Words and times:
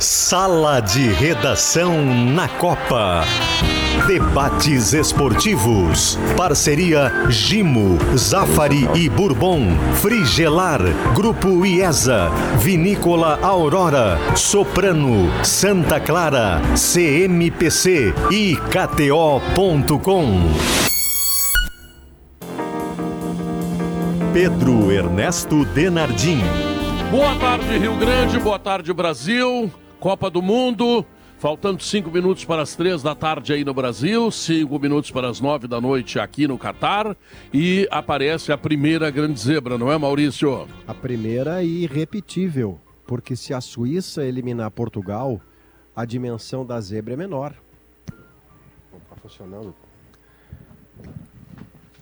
Sala 0.00 0.80
de 0.80 1.08
Redação 1.08 2.04
na 2.04 2.46
Copa. 2.46 3.24
Debates 4.06 4.92
esportivos. 4.92 6.16
Parceria 6.36 7.10
Gimo, 7.28 7.98
Zafari 8.16 8.88
e 8.94 9.08
Bourbon. 9.08 9.76
Frigelar. 10.00 10.80
Grupo 11.16 11.66
IESA. 11.66 12.30
Vinícola 12.60 13.40
Aurora. 13.42 14.16
Soprano. 14.36 15.28
Santa 15.44 15.98
Clara. 15.98 16.62
CMPC 16.76 18.14
e 18.30 18.56
KTO.com. 18.56 20.42
Pedro 24.32 24.92
Ernesto 24.92 25.64
Denardim. 25.64 26.40
Boa 27.10 27.34
tarde, 27.34 27.78
Rio 27.78 27.96
Grande. 27.96 28.38
Boa 28.38 28.58
tarde, 28.60 28.92
Brasil. 28.92 29.72
Copa 30.00 30.30
do 30.30 30.40
Mundo. 30.40 31.04
Faltando 31.38 31.80
cinco 31.82 32.10
minutos 32.10 32.44
para 32.44 32.62
as 32.62 32.74
três 32.74 33.00
da 33.00 33.14
tarde 33.14 33.52
aí 33.52 33.64
no 33.64 33.72
Brasil, 33.72 34.28
cinco 34.32 34.76
minutos 34.76 35.12
para 35.12 35.30
as 35.30 35.40
nove 35.40 35.68
da 35.68 35.80
noite 35.80 36.18
aqui 36.18 36.48
no 36.48 36.58
Catar. 36.58 37.16
E 37.54 37.86
aparece 37.92 38.50
a 38.50 38.58
primeira 38.58 39.08
grande 39.08 39.38
zebra, 39.38 39.78
não 39.78 39.90
é, 39.90 39.96
Maurício? 39.96 40.66
A 40.86 40.92
primeira 40.92 41.62
e 41.62 41.84
irrepetível, 41.84 42.80
porque 43.06 43.36
se 43.36 43.54
a 43.54 43.60
Suíça 43.60 44.24
eliminar 44.24 44.68
Portugal, 44.72 45.40
a 45.94 46.04
dimensão 46.04 46.66
da 46.66 46.80
zebra 46.80 47.14
é 47.14 47.16
menor. 47.16 47.54
Não 48.90 48.98
está 48.98 49.14
funcionando. 49.22 49.74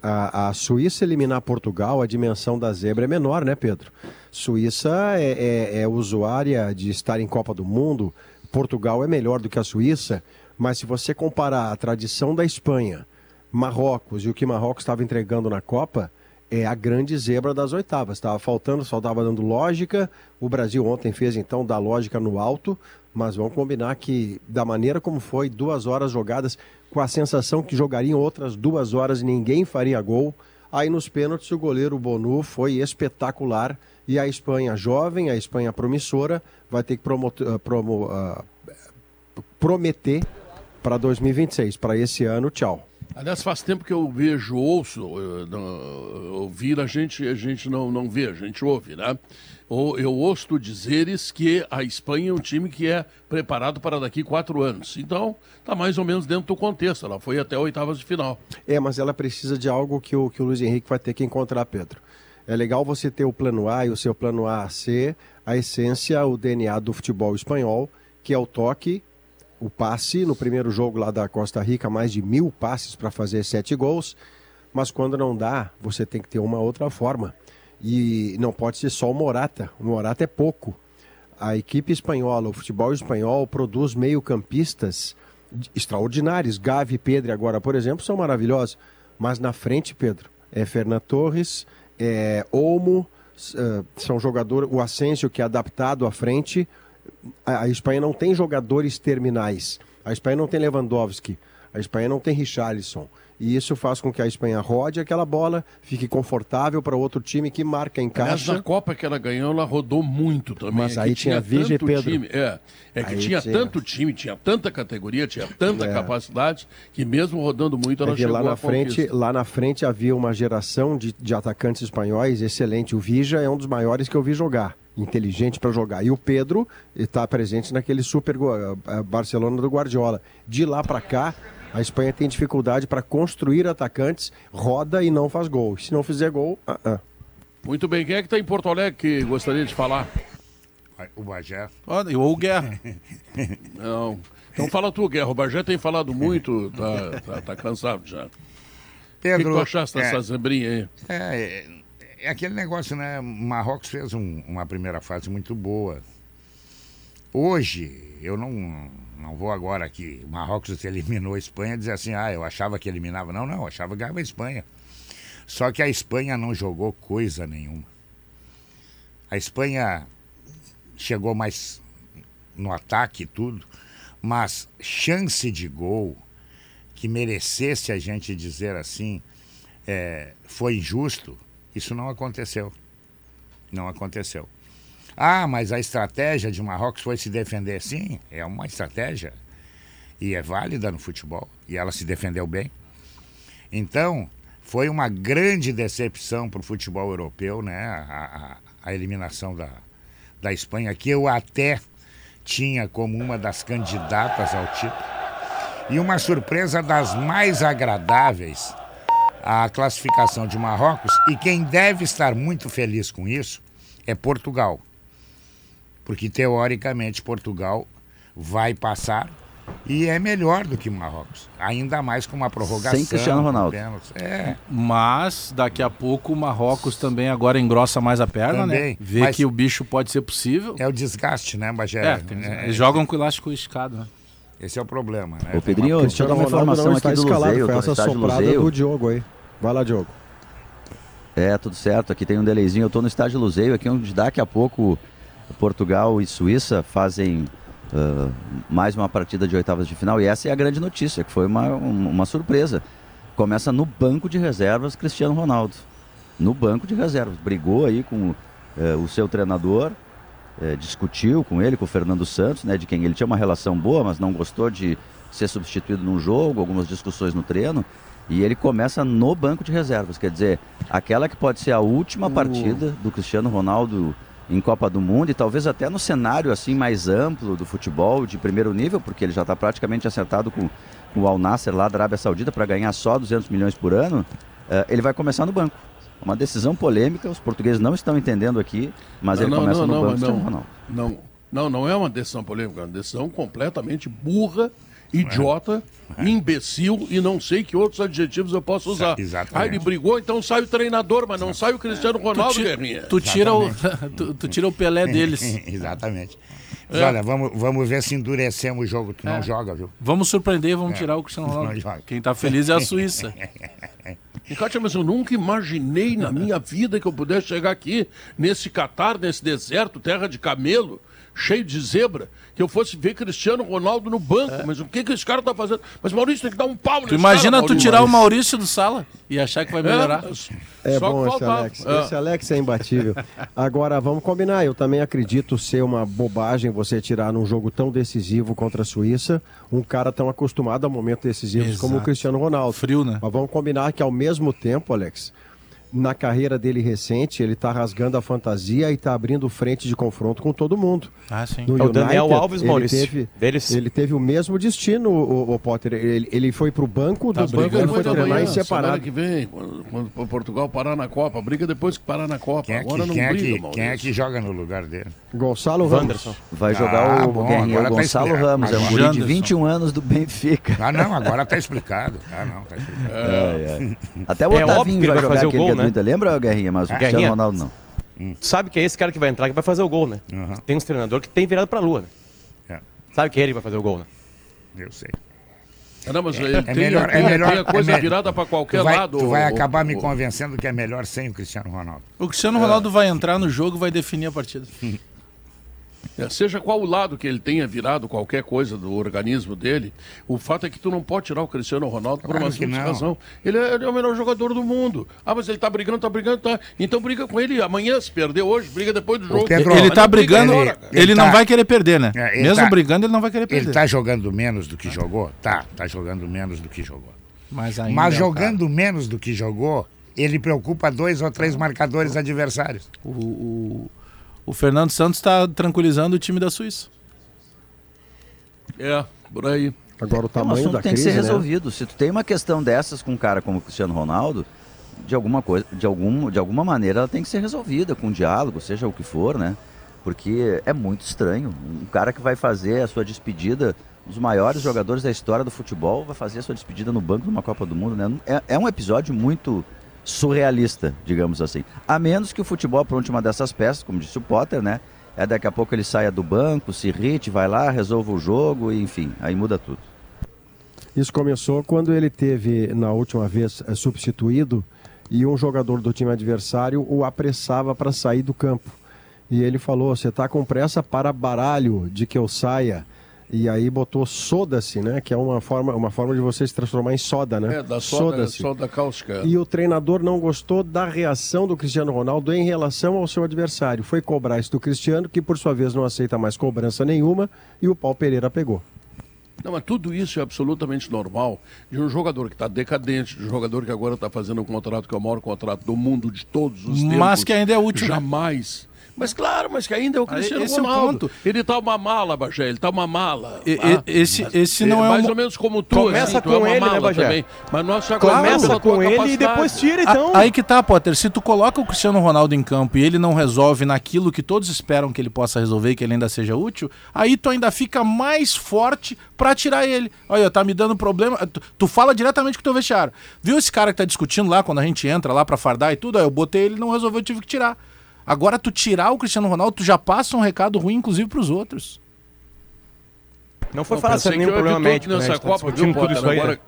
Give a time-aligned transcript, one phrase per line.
[0.02, 3.92] A, a, Suíça eliminar Portugal, a dimensão da zebra é menor, né, Pedro?
[4.36, 8.12] Suíça é, é, é usuária de estar em Copa do Mundo,
[8.52, 10.22] Portugal é melhor do que a Suíça,
[10.58, 13.06] mas se você comparar a tradição da Espanha,
[13.50, 16.12] Marrocos e o que Marrocos estava entregando na Copa,
[16.50, 18.18] é a grande zebra das oitavas.
[18.18, 20.10] Estava faltando, só estava dando lógica.
[20.38, 22.78] O Brasil ontem fez então da lógica no alto,
[23.14, 26.58] mas vamos combinar que, da maneira como foi, duas horas jogadas,
[26.90, 30.34] com a sensação que jogariam outras duas horas e ninguém faria gol.
[30.76, 36.42] Aí nos pênaltis o goleiro Bonu foi espetacular e a Espanha jovem, a Espanha promissora,
[36.70, 38.44] vai ter que uh, promo, uh,
[39.58, 40.22] prometer
[40.82, 41.78] para 2026.
[41.78, 42.86] Para esse ano, tchau.
[43.14, 48.06] Aliás, faz tempo que eu vejo, ouço, uh, ouvir a gente, a gente não, não
[48.06, 49.18] vê, a gente ouve, né?
[49.68, 54.62] Eu ouço dizeres que a Espanha é um time que é preparado para daqui quatro
[54.62, 54.96] anos.
[54.96, 57.04] Então, está mais ou menos dentro do contexto.
[57.04, 58.38] Ela foi até oitavas de final.
[58.66, 61.24] É, mas ela precisa de algo que o, que o Luiz Henrique vai ter que
[61.24, 62.00] encontrar, Pedro.
[62.46, 66.24] É legal você ter o plano A e o seu plano A ser a essência,
[66.24, 67.90] o DNA do futebol espanhol,
[68.22, 69.02] que é o toque,
[69.58, 70.24] o passe.
[70.24, 74.16] No primeiro jogo lá da Costa Rica, mais de mil passes para fazer sete gols.
[74.72, 77.34] Mas quando não dá, você tem que ter uma outra forma.
[77.82, 79.70] E não pode ser só o Morata.
[79.78, 80.74] O Morata é pouco.
[81.38, 85.14] A equipe espanhola, o futebol espanhol, produz meio-campistas
[85.74, 86.58] extraordinários.
[86.58, 88.78] Gavi e Pedro, agora, por exemplo, são maravilhosos.
[89.18, 91.66] Mas na frente, Pedro, é Fernando Torres,
[91.98, 93.06] é, Olmo,
[93.54, 96.68] uh, são jogadores, o Asensio que é adaptado à frente.
[97.44, 99.78] A, Espanha não tem jogadores terminais.
[100.04, 101.38] A Espanha não tem Lewandowski.
[101.72, 103.08] A Espanha não tem Richarlison
[103.38, 107.50] e isso faz com que a Espanha rode aquela bola, fique confortável para outro time
[107.50, 108.32] que marca em casa.
[108.32, 110.74] Aliás, na Copa que ela ganhou, ela rodou muito também.
[110.74, 112.10] Mas é aí tinha, tinha Vige Pedro.
[112.10, 112.58] Time, é,
[112.94, 115.92] é que tinha, tinha, tanto time, tinha tanta categoria, tinha tanta é.
[115.92, 120.14] capacidade, que mesmo rodando muito, ela é chegou lá na frente Lá na frente havia
[120.14, 122.94] uma geração de, de atacantes espanhóis excelente.
[122.94, 126.02] O Vija é um dos maiores que eu vi jogar inteligente para jogar.
[126.02, 130.22] E o Pedro está presente naquele super uh, Barcelona do Guardiola.
[130.48, 131.34] De lá para cá,
[131.76, 135.76] a Espanha tem dificuldade para construir atacantes, roda e não faz gol.
[135.76, 137.00] Se não fizer gol, uh -uh.
[137.66, 140.08] Muito bem, quem é que está em Porto Alegre que gostaria de falar?
[141.14, 141.68] O Bagé.
[141.86, 142.80] Ou o Guerra.
[143.76, 144.18] não.
[144.54, 145.28] Então fala tu, Guerra.
[145.28, 148.26] O Bagé tem falado muito, tá, tá, tá cansado já.
[149.20, 150.88] Pedro, o que, que tu achaste dessa é, zebrinha aí?
[151.10, 151.66] É,
[152.20, 153.20] é, aquele negócio, né?
[153.20, 156.00] Marrocos fez um, uma primeira fase muito boa.
[157.34, 162.44] Hoje, eu não não vou agora aqui, Marrocos eliminou a Espanha, dizer assim, ah, eu
[162.44, 163.32] achava que eliminava.
[163.32, 164.64] Não, não, eu achava que ganhava a Espanha.
[165.46, 167.84] Só que a Espanha não jogou coisa nenhuma.
[169.30, 170.06] A Espanha
[170.96, 171.80] chegou mais
[172.56, 173.66] no ataque e tudo,
[174.20, 176.16] mas chance de gol
[176.94, 179.22] que merecesse a gente dizer assim,
[179.86, 181.38] é, foi injusto,
[181.74, 182.72] isso não aconteceu.
[183.70, 184.48] Não aconteceu.
[185.16, 187.80] Ah, mas a estratégia de Marrocos foi se defender.
[187.80, 189.32] Sim, é uma estratégia
[190.20, 192.70] e é válida no futebol e ela se defendeu bem.
[193.72, 194.28] Então,
[194.60, 197.86] foi uma grande decepção para o futebol europeu, né?
[197.86, 199.70] A, a, a, eliminação da,
[200.42, 201.80] da Espanha, que eu até
[202.44, 205.16] tinha como uma das candidatas ao título.
[205.88, 208.74] E uma surpresa das mais agradáveis,
[209.42, 211.12] a classificação de Marrocos.
[211.30, 213.62] E quem deve estar muito feliz com isso
[214.06, 214.80] é Portugal
[216.06, 217.86] porque teoricamente Portugal
[218.34, 219.28] vai passar
[219.84, 221.48] e é melhor do que Marrocos.
[221.58, 222.98] Ainda mais com uma prorrogação.
[222.98, 223.76] Sem Cristiano Ronaldo.
[224.14, 224.56] É.
[224.70, 228.74] Mas daqui a pouco o Marrocos também agora engrossa mais a perna, né?
[228.74, 228.90] também.
[228.92, 228.96] né?
[229.00, 230.76] Vê Mas que o bicho pode ser possível.
[230.78, 232.04] É o desgaste, né, Bagé?
[232.04, 234.06] É, é, eles jogam com o elástico esticado, né?
[234.60, 235.58] Esse é o problema, né?
[235.58, 237.66] Ô Pedrinho, deixa eu dar uma informação aqui do Luzeio.
[237.66, 239.22] Foi essa soprada do Diogo aí.
[239.60, 240.06] Vai lá, Diogo.
[241.34, 242.12] É, tudo certo.
[242.12, 242.84] Aqui tem um delayzinho.
[242.84, 244.98] Eu tô no estádio Luzeio aqui, onde daqui a pouco
[245.54, 247.46] Portugal e Suíça fazem
[247.92, 248.32] uh,
[248.68, 250.20] mais uma partida de oitavas de final.
[250.20, 252.82] E essa é a grande notícia, que foi uma, uma surpresa.
[253.34, 255.74] Começa no banco de reservas Cristiano Ronaldo.
[256.38, 257.36] No banco de reservas.
[257.38, 258.34] Brigou aí com uh,
[259.02, 259.92] o seu treinador,
[260.60, 263.76] uh, discutiu com ele, com o Fernando Santos, né, de quem ele tinha uma relação
[263.76, 264.98] boa, mas não gostou de
[265.30, 267.84] ser substituído num jogo, algumas discussões no treino.
[268.28, 270.58] E ele começa no banco de reservas, quer dizer,
[270.90, 274.16] aquela que pode ser a última partida do Cristiano Ronaldo
[274.48, 278.38] em Copa do Mundo e talvez até no cenário assim mais amplo do futebol de
[278.38, 280.68] primeiro nível, porque ele já está praticamente acertado com,
[281.12, 284.24] com o Al Nasser lá da Arábia Saudita para ganhar só 200 milhões por ano,
[284.68, 285.76] uh, ele vai começar no banco.
[286.22, 289.86] Uma decisão polêmica, os portugueses não estão entendendo aqui, mas não, ele não, começa não,
[289.86, 290.20] no banco.
[290.20, 291.18] Não, não,
[291.52, 294.70] não, não é uma decisão polêmica, é uma decisão completamente burra
[295.12, 295.82] idiota,
[296.16, 296.28] é.
[296.28, 299.18] imbecil e não sei que outros adjetivos eu posso usar.
[299.18, 299.54] Exatamente.
[299.54, 303.02] Ah, ele brigou, então sai o treinador, mas não sai o Cristiano Ronaldo, tu, Guerrinha.
[303.02, 303.70] Tu tira, o,
[304.16, 305.42] tu, tu, tira o Pelé deles.
[305.66, 306.38] Exatamente.
[306.90, 307.02] É.
[307.02, 309.12] Olha, vamos, vamos ver se endurecemos o jogo.
[309.12, 309.32] Tu é.
[309.32, 309.90] não joga, viu?
[310.00, 310.96] Vamos surpreender, vamos é.
[310.96, 312.02] tirar o Cristiano Ronaldo.
[312.06, 313.34] Quem tá feliz é a Suíça.
[314.48, 318.06] E, Kátia, mas eu nunca imaginei na minha vida que eu pudesse chegar aqui,
[318.38, 321.00] nesse Catar, nesse deserto, terra de camelo,
[321.36, 324.54] cheio de zebra, que eu fosse ver Cristiano Ronaldo no banco.
[324.54, 324.64] É.
[324.64, 325.80] Mas o que, que esse cara tá fazendo?
[326.02, 328.56] Mas Maurício tem que dar um pau nesse tu Imagina cara, tu tirar o Maurício
[328.56, 330.24] do sala e achar que vai melhorar.
[330.82, 331.84] É, é bom esse Alex.
[331.84, 332.00] É.
[332.00, 333.14] Esse Alex é imbatível.
[333.54, 334.64] Agora, vamos combinar.
[334.64, 339.42] Eu também acredito ser uma bobagem você tirar num jogo tão decisivo contra a Suíça
[339.70, 341.80] um cara tão acostumado a momentos decisivos Exato.
[341.82, 342.72] como o Cristiano Ronaldo.
[342.72, 343.18] Frio, né?
[343.20, 345.32] Mas vamos combinar que ao mesmo tempo, Alex,
[345.96, 350.42] na carreira dele recente, ele está rasgando a fantasia e está abrindo frente de confronto
[350.42, 351.08] com todo mundo.
[351.30, 351.64] Ah, sim.
[351.66, 352.98] No é United, o Daniel Alves, ele Maurício.
[352.98, 353.70] Teve, Deles.
[353.70, 355.94] Ele teve o mesmo destino, o, o Potter.
[355.94, 359.00] Ele, ele foi para o banco, tá do banco ele foi treinar em separado.
[359.00, 362.64] que vem, quando, quando Portugal parar na Copa, briga depois que parar na Copa.
[362.64, 364.84] Quem é que, Agora não quem briga, é que, Quem é que joga no lugar
[364.86, 365.10] dele?
[365.34, 366.34] Gonçalo Wanderson.
[366.52, 369.64] Vai jogar ah, o bom, Guerrinha, tá Gonçalo tá Ramos, é um guri de 21
[369.64, 370.76] anos do Benfica.
[370.78, 372.18] Ah, não, agora está explicado.
[372.32, 373.06] Ah, não, tá explicado.
[373.16, 373.96] É, é.
[374.26, 375.85] Até o é Otavinho vai, vai jogar aquele gol, né?
[375.94, 376.40] Lembra, Guerrinha?
[376.40, 377.70] Guerrinha, mas o Cristiano Ronaldo não.
[378.18, 378.34] Hum.
[378.40, 380.20] Sabe que é esse cara que vai entrar que vai fazer o gol, né?
[380.32, 380.56] Uhum.
[380.64, 382.06] Tem uns treinador que tem virado pra lua, né?
[382.68, 382.80] É.
[383.14, 384.06] Sabe que é ele vai fazer o gol, né?
[384.78, 385.10] Eu sei.
[386.06, 388.00] Ah, não, mas é, ele é tem, melhor, tem, é melhor, tem a coisa é
[388.00, 389.18] virada para qualquer tu vai, lado.
[389.18, 392.02] Tu vai acabar me convencendo que é melhor sem o Cristiano Ronaldo.
[392.18, 394.66] O Cristiano Ronaldo vai entrar no jogo e vai definir a partida.
[396.18, 399.92] É, seja qual o lado que ele tenha virado qualquer coisa do organismo dele,
[400.26, 403.16] o fato é que tu não pode tirar o Cristiano Ronaldo por uma simples razão.
[403.44, 405.06] Ele é, ele é, o melhor jogador do mundo.
[405.24, 406.58] Ah, mas ele tá brigando, tá brigando, tá.
[406.78, 409.44] Então briga com ele amanhã, se perder hoje, briga depois do jogo.
[409.44, 412.12] Pedro, ele tá brigando, ele, ele, ele não tá, vai querer perder, né?
[412.14, 413.66] É, Mesmo tá, brigando, ele não vai querer perder.
[413.66, 415.30] Ele tá jogando menos do que jogou?
[415.42, 417.14] Tá, tá jogando menos do que jogou.
[417.50, 419.86] Mas, mas é jogando menos do que jogou,
[420.16, 422.88] ele preocupa dois ou três marcadores adversários.
[423.04, 423.90] o, o
[424.46, 426.86] o Fernando Santos está tranquilizando o time da Suíça.
[428.78, 429.74] É, por aí.
[430.00, 431.22] Agora o tamanho é um da tem crise, que ser né?
[431.22, 431.70] resolvido.
[431.70, 434.46] Se tu tem uma questão dessas com um cara como o Cristiano Ronaldo,
[435.06, 438.12] de alguma coisa, de algum, de alguma maneira ela tem que ser resolvida com um
[438.12, 439.56] diálogo, seja o que for, né?
[440.04, 441.52] Porque é muito estranho.
[441.82, 443.74] Um cara que vai fazer a sua despedida,
[444.06, 447.24] um dos maiores jogadores da história do futebol, vai fazer a sua despedida no banco
[447.24, 448.16] de uma Copa do Mundo, né?
[448.26, 449.64] É, é um episódio muito
[450.06, 451.64] surrealista, digamos assim.
[451.86, 454.80] A menos que o futebol apronte uma dessas peças, como disse o Potter, né?
[455.16, 458.70] É daqui a pouco ele saia do banco, se irrite, vai lá, resolva o jogo,
[458.70, 459.78] enfim, aí muda tudo.
[460.96, 464.64] Isso começou quando ele teve, na última vez, é, substituído
[465.10, 468.70] e um jogador do time adversário o apressava para sair do campo.
[469.30, 472.86] E ele falou: Você está com pressa para baralho de que eu saia.
[473.30, 475.00] E aí botou soda-se, né?
[475.00, 477.58] Que é uma forma, uma forma de você se transformar em soda, né?
[477.58, 479.22] É, da soda, soda cáustica.
[479.24, 483.82] E o treinador não gostou da reação do Cristiano Ronaldo em relação ao seu adversário.
[483.82, 487.28] Foi cobrar isso do Cristiano, que por sua vez não aceita mais cobrança nenhuma,
[487.60, 488.62] e o Paulo Pereira pegou.
[489.44, 491.40] Não, mas tudo isso é absolutamente normal
[491.70, 494.88] de um jogador que está decadente, de um jogador que agora está fazendo um contrato
[494.88, 496.96] que é o maior contrato do mundo de todos os tempos.
[496.96, 497.88] Mas que ainda é útil.
[497.88, 497.94] Né?
[497.94, 498.68] Jamais.
[498.96, 501.10] Mas claro, mas que ainda é o Cristiano esse Ronaldo.
[501.24, 503.42] É o ele tá uma mala, Bagé, ele tá uma mala.
[503.44, 505.10] E, ah, esse, esse não é, mais um...
[505.10, 507.02] ou menos como tu, Começa assim, com tu é ele, né, Bagé?
[507.02, 507.24] Também.
[507.52, 510.16] Mas nós já Começa com ele e depois tira, então.
[510.16, 512.98] A, aí que tá, Potter, se tu coloca o Cristiano Ronaldo em campo e ele
[512.98, 516.34] não resolve naquilo que todos esperam que ele possa resolver e que ele ainda seja
[516.34, 519.92] útil, aí tu ainda fica mais forte para tirar ele.
[520.08, 521.18] Olha, tá me dando problema.
[521.26, 522.94] Tu, tu fala diretamente com o teu vestiário.
[523.22, 525.76] Viu esse cara que tá discutindo lá quando a gente entra lá para fardar e
[525.76, 525.98] tudo?
[525.98, 527.58] Aí eu botei ele, não resolveu, eu tive que tirar.
[528.06, 531.28] Agora, tu tirar o Cristiano Ronaldo, tu já passa um recado ruim, inclusive, para os
[531.30, 531.80] outros.
[533.52, 535.18] Não foi falar sobre nenhum problema médico, nessa né?
[535.18, 536.32] Copa, viu, tudo isso aí, agora...
[536.34, 536.38] Né?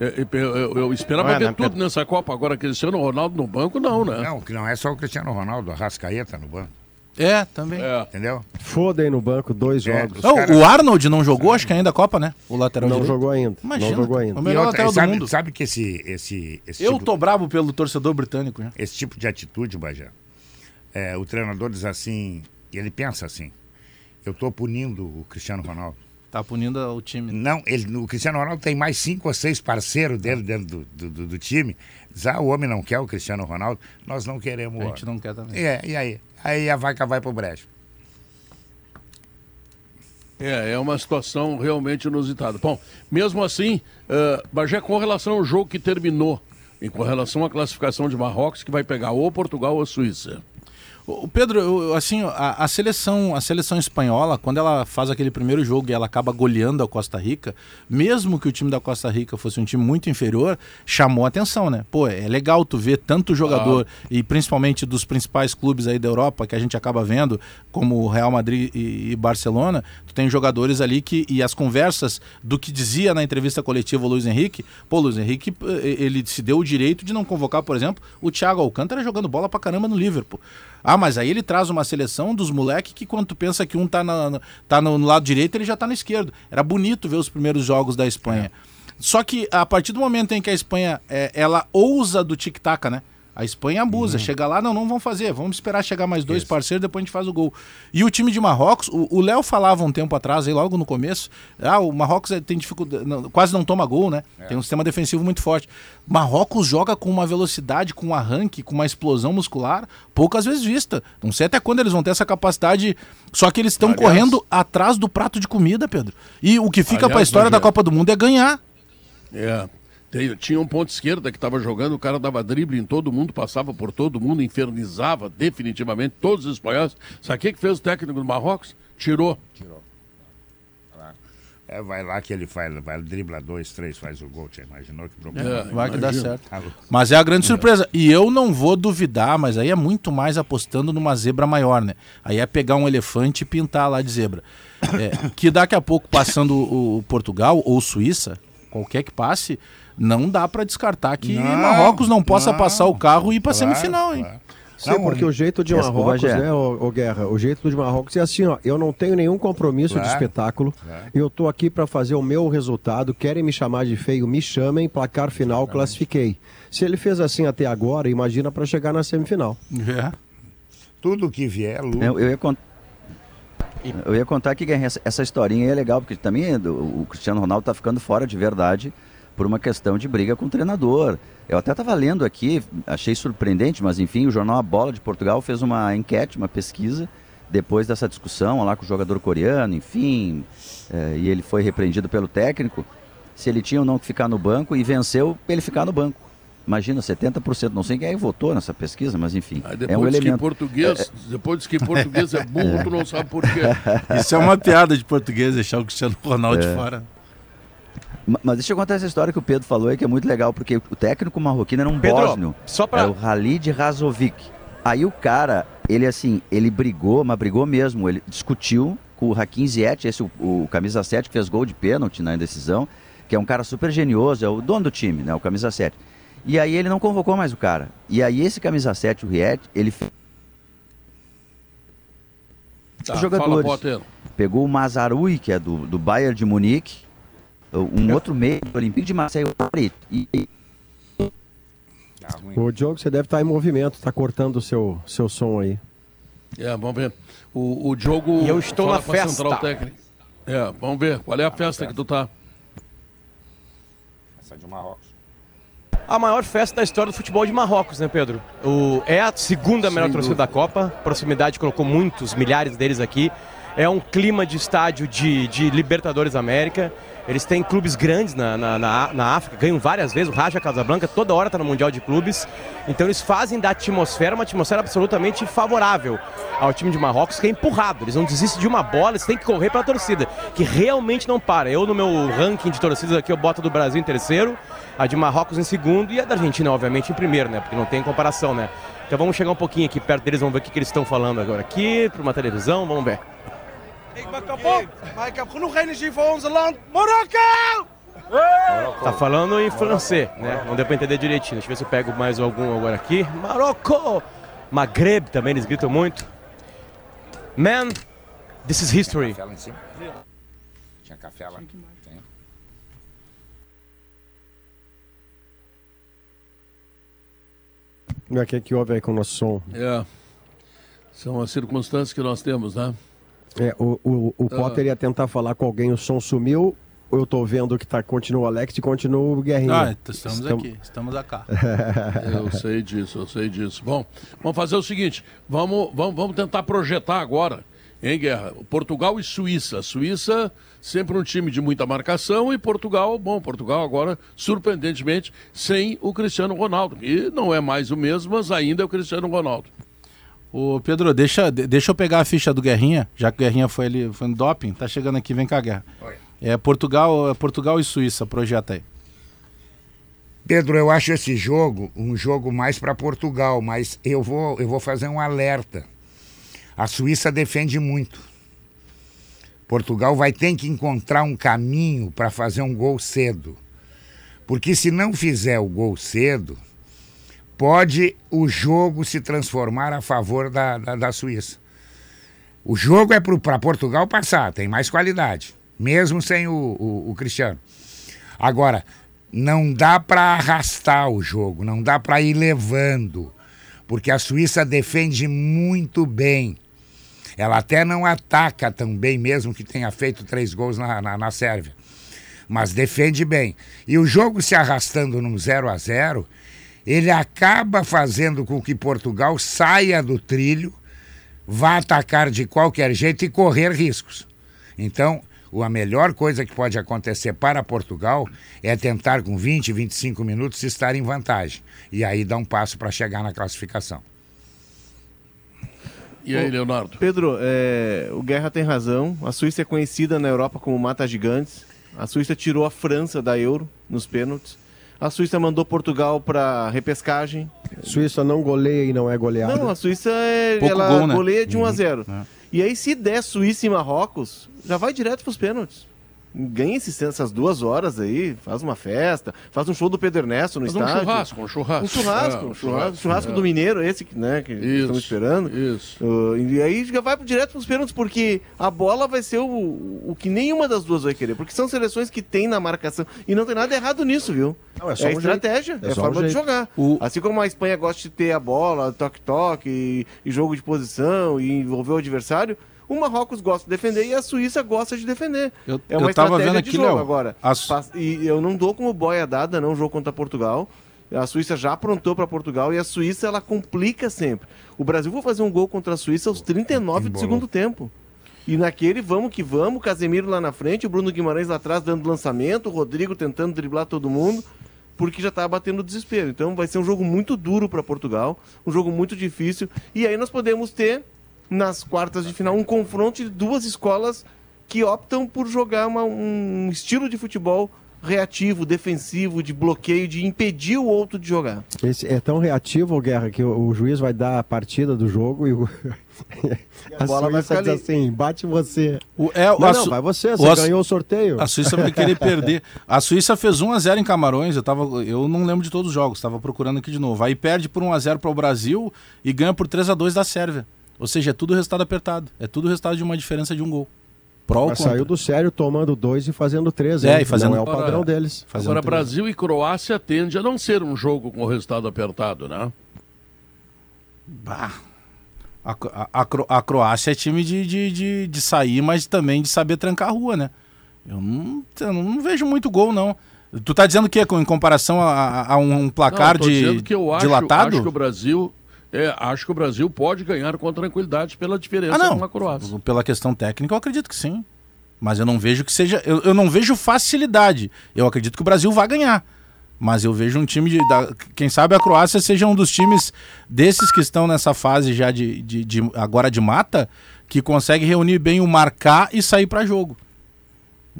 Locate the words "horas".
447.62-448.00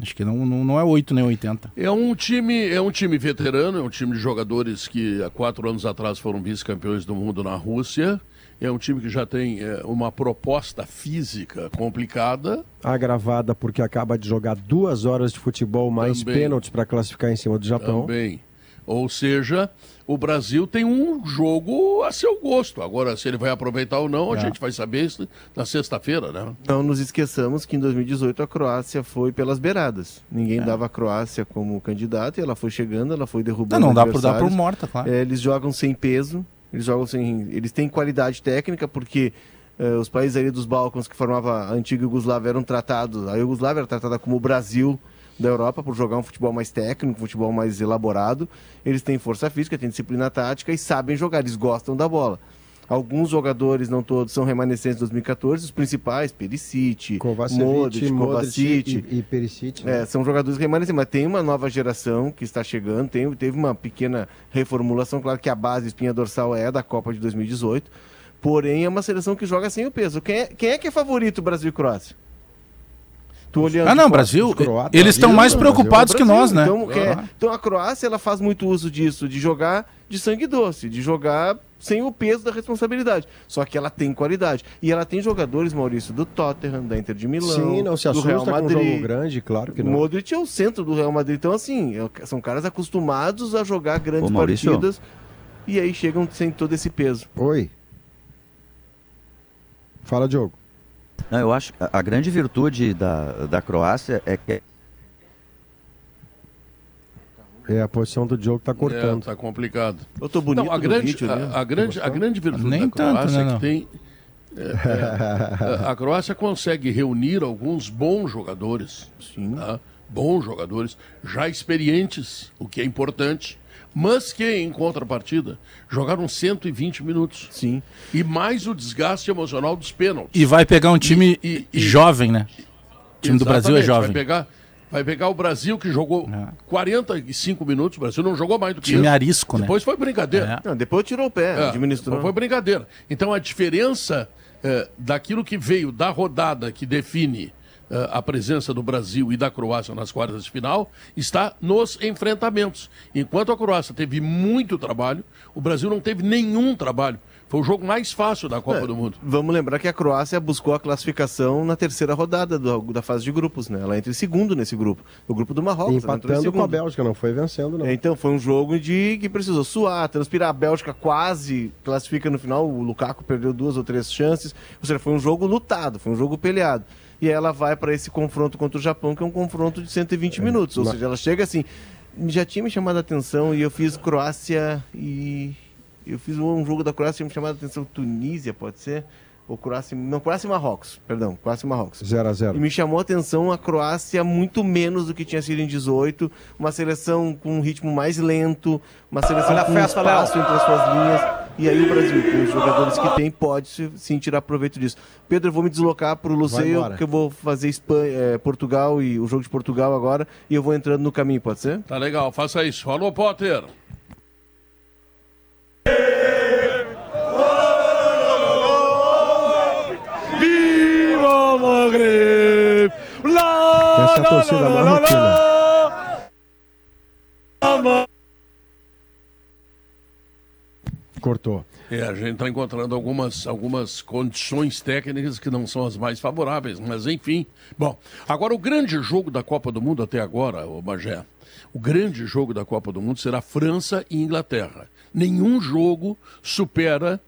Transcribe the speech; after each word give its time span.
Acho 0.00 0.16
que 0.16 0.24
não, 0.24 0.46
não, 0.46 0.64
não 0.64 0.81
é 0.81 0.85
8 0.85 1.14
nem 1.14 1.24
80. 1.24 1.72
É 1.76 1.90
um 1.90 2.14
time, 2.14 2.68
é 2.68 2.81
um 2.81 2.90
time 2.90 3.18
veterano, 3.18 3.78
é 3.78 3.83
um 3.83 3.90
time 3.90 4.12
de 4.12 4.18
jogadores 4.18 4.88
que 4.88 5.22
há 5.22 5.28
quatro 5.28 5.68
anos 5.68 5.85
atrás 5.85 6.18
foram 6.18 6.40
vice-campeões 6.42 7.05
do 7.05 7.14
mundo 7.14 7.44
na 7.44 7.55
Rússia. 7.55 8.20
É 8.61 8.70
um 8.70 8.78
time 8.78 9.00
que 9.00 9.09
já 9.09 9.26
tem 9.26 9.61
é, 9.61 9.83
uma 9.85 10.11
proposta 10.12 10.87
física 10.87 11.68
complicada. 11.76 12.64
Agravada 12.83 13.55
porque 13.55 13.83
acaba 13.83 14.16
de 14.16 14.28
jogar 14.28 14.55
duas 14.55 15.05
horas 15.05 15.33
de 15.33 15.38
futebol 15.38 15.90
mais 15.90 16.20
Também. 16.20 16.35
pênaltis 16.42 16.70
para 16.70 16.87
classificar 16.87 17.31
em 17.31 17.37
cima 17.37 17.59
do 17.59 17.66
Japão. 17.66 18.02
Também. 18.02 18.40
Ou 18.86 19.08
seja, 19.08 19.70
o 20.06 20.18
Brasil 20.18 20.66
tem 20.66 20.84
um 20.84 21.24
jogo 21.24 22.02
a 22.02 22.10
seu 22.10 22.40
gosto. 22.40 22.82
Agora, 22.82 23.16
se 23.16 23.28
ele 23.28 23.36
vai 23.36 23.50
aproveitar 23.50 23.98
ou 24.00 24.08
não, 24.08 24.32
a 24.32 24.36
É. 24.36 24.40
gente 24.40 24.60
vai 24.60 24.72
saber 24.72 25.04
isso 25.04 25.28
na 25.54 25.64
sexta-feira, 25.64 26.32
né? 26.32 26.52
Não 26.68 26.82
nos 26.82 26.98
esqueçamos 26.98 27.64
que 27.64 27.76
em 27.76 27.78
2018 27.78 28.42
a 28.42 28.46
Croácia 28.48 29.02
foi 29.02 29.30
pelas 29.32 29.58
beiradas. 29.58 30.22
Ninguém 30.30 30.58
É. 30.58 30.62
dava 30.64 30.86
a 30.86 30.88
Croácia 30.88 31.44
como 31.44 31.80
candidata 31.80 32.40
e 32.40 32.42
ela 32.42 32.56
foi 32.56 32.70
chegando, 32.70 33.14
ela 33.14 33.26
foi 33.26 33.40
Não, 33.40 33.44
derrubando 33.44 33.86
não 33.86 33.94
dá 33.94 34.06
por 34.06 34.20
dar 34.20 34.38
por 34.38 34.50
morta, 34.50 34.86
claro. 34.88 35.08
É, 35.10 35.20
eles 35.20 35.40
jogam 35.40 35.70
sem 35.72 35.94
peso, 35.94 36.44
eles 36.72 36.84
jogam 36.84 37.06
sem. 37.06 37.48
Eles 37.52 37.70
têm 37.70 37.88
qualidade 37.88 38.42
técnica, 38.42 38.88
porque 38.88 39.32
é, 39.78 39.90
os 39.94 40.08
países 40.08 40.36
ali 40.36 40.50
dos 40.50 40.66
Balcãs 40.66 41.06
que 41.06 41.14
formavam 41.16 41.52
a 41.52 41.70
antiga 41.70 42.02
Iugoslávia 42.02 42.48
eram 42.50 42.62
tratados. 42.62 43.26
A 43.28 43.36
Iugoslávia 43.36 43.80
era 43.80 43.86
tratada 43.86 44.18
como 44.18 44.36
o 44.36 44.40
Brasil 44.40 44.98
da 45.42 45.48
Europa 45.48 45.83
por 45.83 45.94
jogar 45.94 46.16
um 46.16 46.22
futebol 46.22 46.52
mais 46.52 46.70
técnico, 46.70 47.18
um 47.18 47.20
futebol 47.20 47.52
mais 47.52 47.81
elaborado. 47.81 48.48
Eles 48.85 49.02
têm 49.02 49.18
força 49.18 49.50
física, 49.50 49.76
têm 49.76 49.88
disciplina 49.88 50.31
tática 50.31 50.72
e 50.72 50.78
sabem 50.78 51.16
jogar, 51.16 51.40
eles 51.40 51.57
gostam 51.57 51.96
da 51.96 52.09
bola. 52.09 52.38
Alguns 52.88 53.31
jogadores, 53.31 53.88
não 53.88 54.02
todos, 54.02 54.33
são 54.35 54.44
remanescentes 54.44 54.96
de 54.96 55.00
2014, 55.00 55.64
os 55.64 55.70
principais, 55.70 56.33
Perisic, 56.33 57.18
Modric 57.64 58.12
Kovacic, 58.12 59.05
e, 59.11 59.18
e 59.18 59.22
Perisic. 59.22 59.85
né? 59.85 60.02
é, 60.02 60.07
são 60.07 60.24
jogadores 60.24 60.59
remanescentes, 60.59 60.96
mas 60.96 61.07
tem 61.07 61.26
uma 61.26 61.42
nova 61.42 61.70
geração 61.70 62.31
que 62.31 62.44
está 62.44 62.62
chegando, 62.62 63.09
tem, 63.09 63.33
teve 63.35 63.57
uma 63.57 63.74
pequena 63.74 64.28
reformulação, 64.50 65.22
claro 65.22 65.38
que 65.38 65.48
a 65.48 65.55
base 65.55 65.87
espinha 65.87 66.12
dorsal 66.12 66.55
é 66.55 66.70
da 66.70 66.83
Copa 66.83 67.14
de 67.14 67.20
2018, 67.20 67.90
porém 68.42 68.85
é 68.85 68.88
uma 68.88 69.00
seleção 69.00 69.35
que 69.37 69.46
joga 69.46 69.70
sem 69.70 69.87
o 69.87 69.90
peso. 69.90 70.20
Quem 70.20 70.40
é, 70.40 70.46
quem 70.46 70.70
é 70.70 70.76
que 70.76 70.88
é 70.88 70.90
favorito 70.90 71.40
Brasil 71.40 71.70
e 71.70 71.72
Croácia? 71.72 72.14
Tu 73.52 73.60
olhando 73.60 73.86
Ah, 73.88 73.94
não. 73.94 74.08
Brasil, 74.10 74.54
croatas, 74.54 74.98
eles 74.98 75.14
estão 75.14 75.28
Brasil, 75.28 75.36
mais 75.36 75.54
Brasil, 75.54 75.74
preocupados 75.74 76.14
que 76.14 76.24
Brasil, 76.24 76.40
nós, 76.40 76.52
né? 76.52 76.62
Então, 76.62 76.86
quer- 76.88 77.18
Ah. 77.18 77.24
então 77.36 77.52
a 77.52 77.58
Croácia 77.58 78.06
ela 78.06 78.18
faz 78.18 78.40
muito 78.40 78.66
uso 78.66 78.90
disso, 78.90 79.28
de 79.28 79.38
jogar 79.38 79.86
de 80.08 80.18
sangue 80.18 80.46
doce, 80.46 80.88
de 80.88 81.02
jogar 81.02 81.58
sem 81.78 82.00
o 82.02 82.10
peso 82.10 82.44
da 82.44 82.50
responsabilidade. 82.50 83.26
Só 83.46 83.64
que 83.64 83.76
ela 83.76 83.90
tem 83.90 84.14
qualidade. 84.14 84.64
E 84.80 84.90
ela 84.90 85.04
tem 85.04 85.20
jogadores, 85.20 85.72
Maurício, 85.74 86.14
do 86.14 86.24
Tottenham, 86.24 86.86
da 86.86 86.96
Inter 86.96 87.14
de 87.14 87.26
Milão, 87.28 87.50
Sim, 87.50 87.82
não 87.82 87.96
se 87.96 88.10
do 88.10 88.20
Real 88.20 88.36
assusta 88.42 88.52
com 88.52 88.58
um 88.58 88.62
Madrid. 88.62 88.90
jogo 88.92 89.02
grande, 89.02 89.40
claro 89.42 89.72
que 89.72 89.82
não. 89.82 89.92
Modric 89.92 90.32
é 90.32 90.38
o 90.38 90.46
centro 90.46 90.84
do 90.84 90.94
Real 90.94 91.12
Madrid. 91.12 91.36
Então, 91.36 91.52
assim, 91.52 91.94
é- 91.96 92.24
são 92.26 92.40
caras 92.40 92.64
acostumados 92.64 93.54
a 93.54 93.64
jogar 93.64 93.98
grandes 94.00 94.30
Ô, 94.30 94.34
partidas 94.34 95.00
e 95.66 95.78
aí 95.78 95.92
chegam 95.92 96.26
sem 96.30 96.50
todo 96.50 96.72
esse 96.72 96.88
peso. 96.88 97.26
Oi. 97.36 97.68
Fala, 100.04 100.28
Diogo. 100.28 100.52
Não, 101.32 101.38
eu 101.40 101.50
acho 101.50 101.72
que 101.72 101.78
a, 101.90 102.02
grande 102.02 102.30
virtude 102.30 102.92
da, 102.92 103.46
da 103.46 103.62
Croácia 103.62 104.22
é 104.26 104.36
que 104.36 104.62
É, 107.66 107.80
a 107.80 107.88
posição 107.88 108.26
do 108.26 108.36
Diogo 108.36 108.58
tá 108.62 108.72
É, 108.72 108.74
cortando. 108.74 109.24
tá 109.24 109.34
complicado. 109.34 109.96
Eu 110.20 110.28
tô 110.28 110.42
bonito 110.42 110.66
Não, 110.66 110.70
a 110.72 110.76
grande, 110.78 111.06
vídeo, 111.06 111.26
né? 111.26 111.50
a, 111.54 111.60
a 111.60 111.64
grande, 111.64 111.98
a 112.02 112.08
grande 112.10 112.38
virtude 112.38 112.66
Nem 112.68 112.80
da 112.88 112.96
tanto, 112.96 113.16
Croácia 113.18 113.44
né, 113.44 113.50
é 113.50 113.54
que 113.54 113.60
tem. 113.60 113.88
é, 114.54 114.62
é, 114.62 115.84
a- 115.86 115.90
a 115.92 115.96
Croácia 115.96 116.34
consegue 116.34 116.90
reunir 116.90 117.42
alguns 117.42 117.88
bons 117.88 118.30
jogadores, 118.30 119.10
Sim. 119.18 119.54
tá? 119.54 119.80
bons 120.10 120.44
jogadores, 120.44 120.98
já 121.24 121.48
experientes, 121.48 122.52
o 122.58 122.68
que 122.68 122.82
é 122.82 122.84
importante, 122.84 123.58
mas 123.94 124.33
que, 124.33 124.57
em 124.57 124.70
contrapartida, 124.70 125.59
jogaram 125.88 126.26
120 126.28 127.02
minutos. 127.05 127.48
Sim. 127.50 127.83
E 128.12 128.22
mais 128.24 128.66
o 128.66 128.74
desgaste 128.74 129.31
emocional 129.31 129.76
dos 129.76 129.92
pênaltis. 129.92 130.40
E 130.40 130.44
vai 130.44 130.64
pegar 130.64 130.90
um 130.92 130.98
time 130.98 131.38
E- 131.42 131.66
e- 131.72 131.81
jovem, 131.81 132.31
né? 132.33 132.46
O 133.18 133.22
time 133.22 133.38
do 133.38 133.44
Brasil 133.44 133.76
é 133.76 133.83
jovem. 133.83 134.11
Vai 134.11 134.12
pegar, 134.22 134.48
vai 134.90 135.05
pegar 135.05 135.28
o 135.28 135.35
Brasil, 135.35 135.78
que 135.78 135.90
jogou 135.92 136.28
É. 136.33 136.48
45 136.66 137.64
minutos. 137.64 137.98
O 137.98 138.00
Brasil 138.00 138.22
não 138.22 138.35
jogou 138.37 138.59
mais 138.59 138.74
do 138.74 138.81
que 138.81 138.88
Time 138.88 139.02
isso. 139.02 139.11
arisco, 139.11 139.57
né? 139.59 139.62
Depois 139.62 139.83
foi 139.83 139.96
brincadeira. 139.96 140.61
É. 140.64 140.68
Não, 140.68 140.76
depois 140.76 141.05
tirou 141.05 141.26
o 141.26 141.31
pé, 141.31 141.59
É, 141.61 141.68
administrou. 141.68 142.20
Foi 142.20 142.33
brincadeira. 142.33 142.88
Então 143.09 143.33
a 143.33 143.38
diferença 143.38 144.28
é, 144.64 144.88
daquilo 144.96 145.44
que 145.44 145.59
veio 145.59 145.90
da 145.90 146.09
rodada 146.11 146.70
que 146.70 146.87
define 146.87 147.52
a 148.12 148.22
presença 148.22 148.72
do 148.72 148.83
Brasil 148.83 149.33
e 149.33 149.37
da 149.37 149.50
Croácia 149.50 149.94
nas 149.94 150.11
quartas 150.12 150.44
de 150.44 150.50
final 150.50 150.90
está 151.16 151.55
nos 151.61 151.98
enfrentamentos. 152.02 152.90
Enquanto 153.14 153.52
a 153.52 153.57
Croácia 153.57 153.94
teve 153.94 154.20
muito 154.20 154.78
trabalho, 154.78 155.22
o 155.55 155.61
Brasil 155.61 155.90
não 155.90 156.00
teve 156.00 156.22
nenhum 156.22 156.74
trabalho. 156.74 157.18
Foi 157.48 157.61
o 157.61 157.64
jogo 157.64 157.85
mais 157.87 158.11
fácil 158.11 158.48
da 158.48 158.62
Copa 158.62 158.78
É, 158.78 158.87
do 158.87 158.96
Mundo. 158.96 159.18
Vamos 159.22 159.52
lembrar 159.55 159.78
que 159.78 159.87
a 159.87 159.92
Croácia 159.92 160.40
buscou 160.40 160.72
a 160.72 160.81
classificação 160.81 161.66
na 161.66 161.76
terceira 161.76 162.14
rodada 162.14 162.59
do- 162.59 162.81
da 162.94 163.02
fase 163.02 163.24
de 163.24 163.31
grupos, 163.31 163.68
né? 163.68 163.78
Ela 163.83 163.98
entra 163.98 164.11
em 164.11 164.14
segundo 164.14 164.57
nesse 164.57 164.74
grupo. 164.74 165.02
O 165.28 165.35
grupo 165.35 165.52
do 165.52 165.62
Marrocos. 165.62 165.96
Empatando 166.02 166.50
com 166.50 166.62
a. 166.62 166.66
Bélgica, 166.66 167.05
não 167.05 167.12
foi 167.12 167.31
vencendo, 167.35 167.76
não. 167.76 167.85
É, 167.85 167.92
Então, 167.92 168.16
foi 168.16 168.31
um 168.31 168.38
jogo 168.38 168.81
de 168.81 169.18
que 169.20 169.28
precisou 169.28 169.64
suar, 169.64 170.09
transpirar. 170.09 170.48
A 170.48 170.52
Bélgica 170.55 170.94
quase 170.94 171.70
classifica 171.85 172.31
no 172.31 172.38
final. 172.38 172.66
O 172.66 172.83
Lukaku 172.83 173.22
perdeu 173.22 173.52
duas 173.52 173.76
ou 173.76 173.85
três 173.85 174.11
chances. 174.11 174.55
Ou 174.81 174.87
seja, 174.87 174.98
foi 174.98 175.12
um 175.12 175.18
jogo 175.18 175.44
lutado, 175.46 175.98
foi 175.98 176.11
um 176.11 176.16
jogo 176.16 176.38
peleado. 176.38 176.85
E 177.22 177.28
ela 177.30 177.52
vai 177.52 177.76
para 177.76 177.94
esse 177.94 178.11
confronto 178.11 178.58
contra 178.58 178.78
o 178.78 178.82
Japão, 178.82 179.14
que 179.14 179.22
é 179.22 179.26
um 179.26 179.30
confronto 179.30 179.80
de 179.80 179.88
120 179.90 180.42
minutos. 180.42 180.76
Ou 180.76 180.85
na- 180.85 180.90
seja, 180.90 181.04
ela 181.06 181.16
chega 181.16 181.44
assim. 181.44 181.64
Já 182.26 182.44
tinha 182.44 182.64
me 182.64 182.68
chamado 182.70 182.96
a 182.96 183.00
atenção 183.00 183.54
e 183.54 183.61
eu 183.62 183.70
fiz 183.70 183.96
Croácia 183.96 184.82
e. 184.92 185.54
Eu 186.04 186.18
fiz 186.18 186.37
um 186.37 186.66
jogo 186.66 186.82
da 186.82 186.92
Croácia 186.92 187.22
e 187.22 187.24
me 187.24 187.30
chamado 187.32 187.52
a 187.52 187.56
atenção 187.56 187.85
Tunísia, 187.85 188.52
pode 188.52 188.80
ser? 188.80 189.04
Ou 189.46 189.56
Croácia. 189.56 189.96
Não, 189.96 190.18
Croácia 190.18 190.48
e 190.48 190.50
Marrocos, 190.50 191.00
perdão, 191.06 191.37
Croácia 191.40 191.64
e 191.64 191.68
Marrocos. 191.68 192.00
0 192.04 192.28
a 192.28 192.32
0 192.32 192.56
E 192.56 192.61
me 192.61 192.68
chamou 192.70 192.98
a 192.98 193.02
atenção 193.02 193.52
a 193.52 193.56
Croácia 193.56 194.24
muito 194.24 194.64
menos 194.64 195.06
do 195.06 195.14
que 195.14 195.24
tinha 195.24 195.40
sido 195.40 195.61
em 195.61 195.66
18, 195.66 196.30
uma 196.58 196.72
seleção 196.72 197.35
com 197.40 197.56
um 197.56 197.61
ritmo 197.61 197.92
mais 197.94 198.18
lento, 198.18 198.80
uma 199.11 199.22
seleção 199.22 199.52
Olha 199.52 199.62
a 199.62 199.64
com 199.64 199.72
festa, 199.72 200.00
espaço 200.00 200.38
entre 200.38 200.52
as 200.52 200.62
suas 200.62 200.80
linhas. 200.94 201.41
E 201.58 201.68
aí 201.68 201.82
o 201.82 201.88
Brasil, 201.88 202.22
com 202.32 202.42
os 202.44 202.50
jogadores 202.50 202.98
que 202.98 203.08
tem, 203.14 203.30
pode 203.30 203.68
se- 203.68 203.90
sim 203.96 204.18
tirar 204.18 204.40
proveito 204.42 204.80
disso. 204.80 204.96
Pedro, 205.28 205.48
eu 205.48 205.52
vou 205.52 205.62
me 205.62 205.70
deslocar 205.70 206.16
para 206.16 206.32
o 206.32 206.34
Luceio, 206.34 206.82
porque 206.84 207.02
eu 207.04 207.08
vou 207.08 207.30
fazer 207.30 207.68
Espanha, 207.68 208.12
eh, 208.34 208.38
Portugal 208.38 209.02
e 209.02 209.18
o 209.20 209.26
jogo 209.26 209.42
de 209.42 209.48
Portugal 209.48 209.94
agora, 209.94 210.26
e 210.48 210.54
eu 210.54 210.62
vou 210.62 210.74
entrando 210.74 211.02
no 211.02 211.12
caminho, 211.12 211.40
pode 211.40 211.60
ser? 211.60 211.80
Tá 211.82 211.98
legal, 211.98 212.32
faça 212.32 212.64
isso. 212.64 212.84
Falou, 212.84 213.12
Potter. 213.12 213.62
Viva! 220.38 221.28
Lá, 223.24 224.04
Essa 224.04 224.20
é 224.20 224.20
a 224.20 224.28
torcida 224.28 224.70
marroquina. 224.70 225.51
Cortou. 231.22 231.64
É, 231.88 232.02
a 232.02 232.14
gente 232.14 232.32
está 232.32 232.48
encontrando 232.48 232.94
algumas, 232.94 233.46
algumas 233.46 234.02
condições 234.02 234.80
técnicas 234.80 235.38
que 235.38 235.48
não 235.48 235.66
são 235.66 235.87
as 235.87 235.96
mais 235.96 236.18
favoráveis, 236.18 236.80
mas 236.80 237.06
enfim. 237.06 237.46
Bom, 237.78 237.96
agora 238.28 238.52
o 238.52 238.58
grande 238.58 239.00
jogo 239.00 239.30
da 239.30 239.42
Copa 239.42 239.70
do 239.70 239.80
Mundo 239.80 240.02
até 240.02 240.20
agora, 240.20 240.66
o 240.66 240.82
Bagé, 240.82 241.24
o 241.72 241.78
grande 241.78 242.26
jogo 242.26 242.52
da 242.52 242.64
Copa 242.64 242.92
do 242.92 243.00
Mundo 243.00 243.20
será 243.20 243.40
França 243.40 244.04
e 244.11 244.20
Inglaterra. 244.20 244.88
Nenhum 245.14 245.61
jogo 245.61 246.18
supera, 246.42 247.20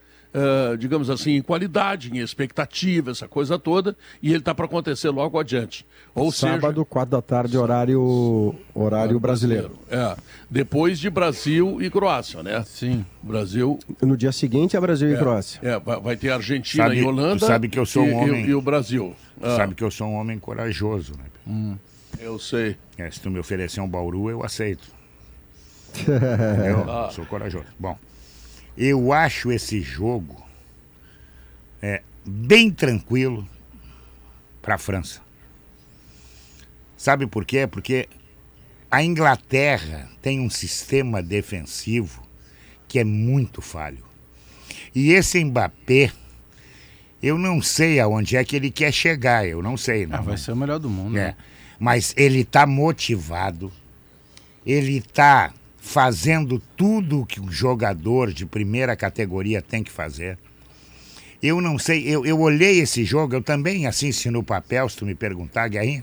digamos 0.79 1.09
assim, 1.11 1.33
em 1.37 1.43
qualidade, 1.43 2.11
em 2.13 2.19
expectativa, 2.19 3.11
essa 3.13 3.29
coisa 3.29 3.59
toda, 3.59 3.97
e 4.23 4.31
ele 4.31 4.39
está 4.39 4.55
para 4.55 4.65
acontecer 4.65 5.09
logo 5.11 5.39
adiante. 5.39 5.87
Ou 6.15 6.31
seja, 6.33 6.55
Sábado, 6.55 6.85
4 6.85 7.11
da 7.11 7.23
tarde, 7.23 7.57
horário, 7.57 8.55
horário 8.75 9.19
brasileiro. 9.21 9.73
É, 9.91 10.17
depois 10.51 10.99
de 10.99 11.09
Brasil 11.11 11.81
e 11.83 11.91
Croácia, 11.91 12.43
né? 12.43 12.63
Sim. 12.67 13.05
Brasil 13.23 13.79
No 14.03 14.17
dia 14.17 14.33
seguinte 14.33 14.77
é 14.77 14.81
Brasil 14.81 15.13
e 15.13 15.17
Croácia. 15.17 15.61
É, 15.63 15.79
vai, 15.79 16.17
ter 16.17 16.31
Argentina 16.31 16.85
Sabe- 16.85 16.97
e 17.01 17.05
Holanda. 17.05 17.39
tu 17.39 17.47
sabe 17.47 17.69
que 17.69 17.79
eu 17.79 17.87
sou 17.87 18.03
um 18.03 18.07
e, 18.07 18.11
e- 18.11 18.15
homem- 18.31 18.47
E, 18.47 18.55
o 18.55 18.61
Brasil. 18.61 19.15
Ah, 19.43 19.57
Sabe 19.57 19.75
que 19.75 19.83
eu 19.85 19.91
sou 19.91 20.07
um 20.09 20.15
homem 20.15 20.39
corajoso, 20.39 21.13
né? 21.47 21.77
Eu 22.21 22.39
sei. 22.39 22.77
É, 22.97 23.11
se 23.11 23.21
tu 23.21 23.29
me 23.31 23.39
oferecer 23.39 23.81
um 23.81 23.89
bauru, 23.89 24.31
eu 24.31 24.45
aceito. 24.45 24.85
Entendeu? 26.01 26.91
Ah. 26.91 27.11
Sou 27.13 27.25
corajoso. 27.27 27.67
Bom, 27.79 27.97
eu 28.77 29.13
acho 29.13 29.53
esse 29.53 29.81
jogo 29.81 30.43
é, 31.83 32.03
bem 32.25 32.71
tranquilo 32.71 33.49
para 34.63 34.75
a 34.77 34.79
França. 34.79 35.21
Sabe 36.97 37.27
por 37.27 37.45
quê? 37.45 37.67
Porque 37.67 38.09
a 38.91 39.03
Inglaterra 39.03 40.09
tem 40.23 40.41
um 40.41 40.49
sistema 40.49 41.23
defensivo 41.23 42.23
que 42.89 42.99
é 42.99 43.05
muito 43.05 43.61
falho. 43.61 44.05
E 44.95 45.11
esse 45.13 45.43
Mbappé, 45.45 46.13
eu 47.23 47.37
não 47.37 47.61
sei 47.61 48.01
aonde 48.01 48.37
é 48.37 48.45
que 48.45 48.57
ele 48.57 48.71
quer 48.71 48.93
chegar, 48.93 49.47
eu 49.47 49.61
não 49.63 49.77
sei. 49.77 50.07
Não, 50.07 50.19
Ah, 50.19 50.23
vai 50.23 50.39
ser 50.39 50.53
o 50.53 50.57
melhor 50.57 50.79
do 50.79 50.89
mundo. 50.89 51.17
é. 51.19 51.29
né? 51.29 51.37
Mas 51.79 52.15
ele 52.17 52.41
está 52.43 52.67
motivado, 52.67 53.71
ele 54.65 54.99
está 54.99 55.53
fazendo 55.89 56.59
tudo 56.77 57.21
o 57.21 57.27
que 57.27 57.39
um 57.41 57.53
jogador 57.53 58.33
de 58.33 58.47
primeira 58.47 58.97
categoria 58.97 59.61
tem 59.61 59.85
que 59.85 59.91
fazer. 59.93 60.39
Eu 61.43 61.61
não 61.61 61.79
sei, 61.79 62.03
eu, 62.09 62.25
eu 62.25 62.41
olhei 62.41 62.81
esse 62.81 63.05
jogo, 63.05 63.35
eu 63.35 63.43
também 63.43 63.87
assisti 63.87 64.31
no 64.31 64.43
papel, 64.43 64.89
se 64.89 64.97
tu 64.97 65.05
me 65.05 65.15
perguntar, 65.15 65.69
Guerrinha, 65.69 66.03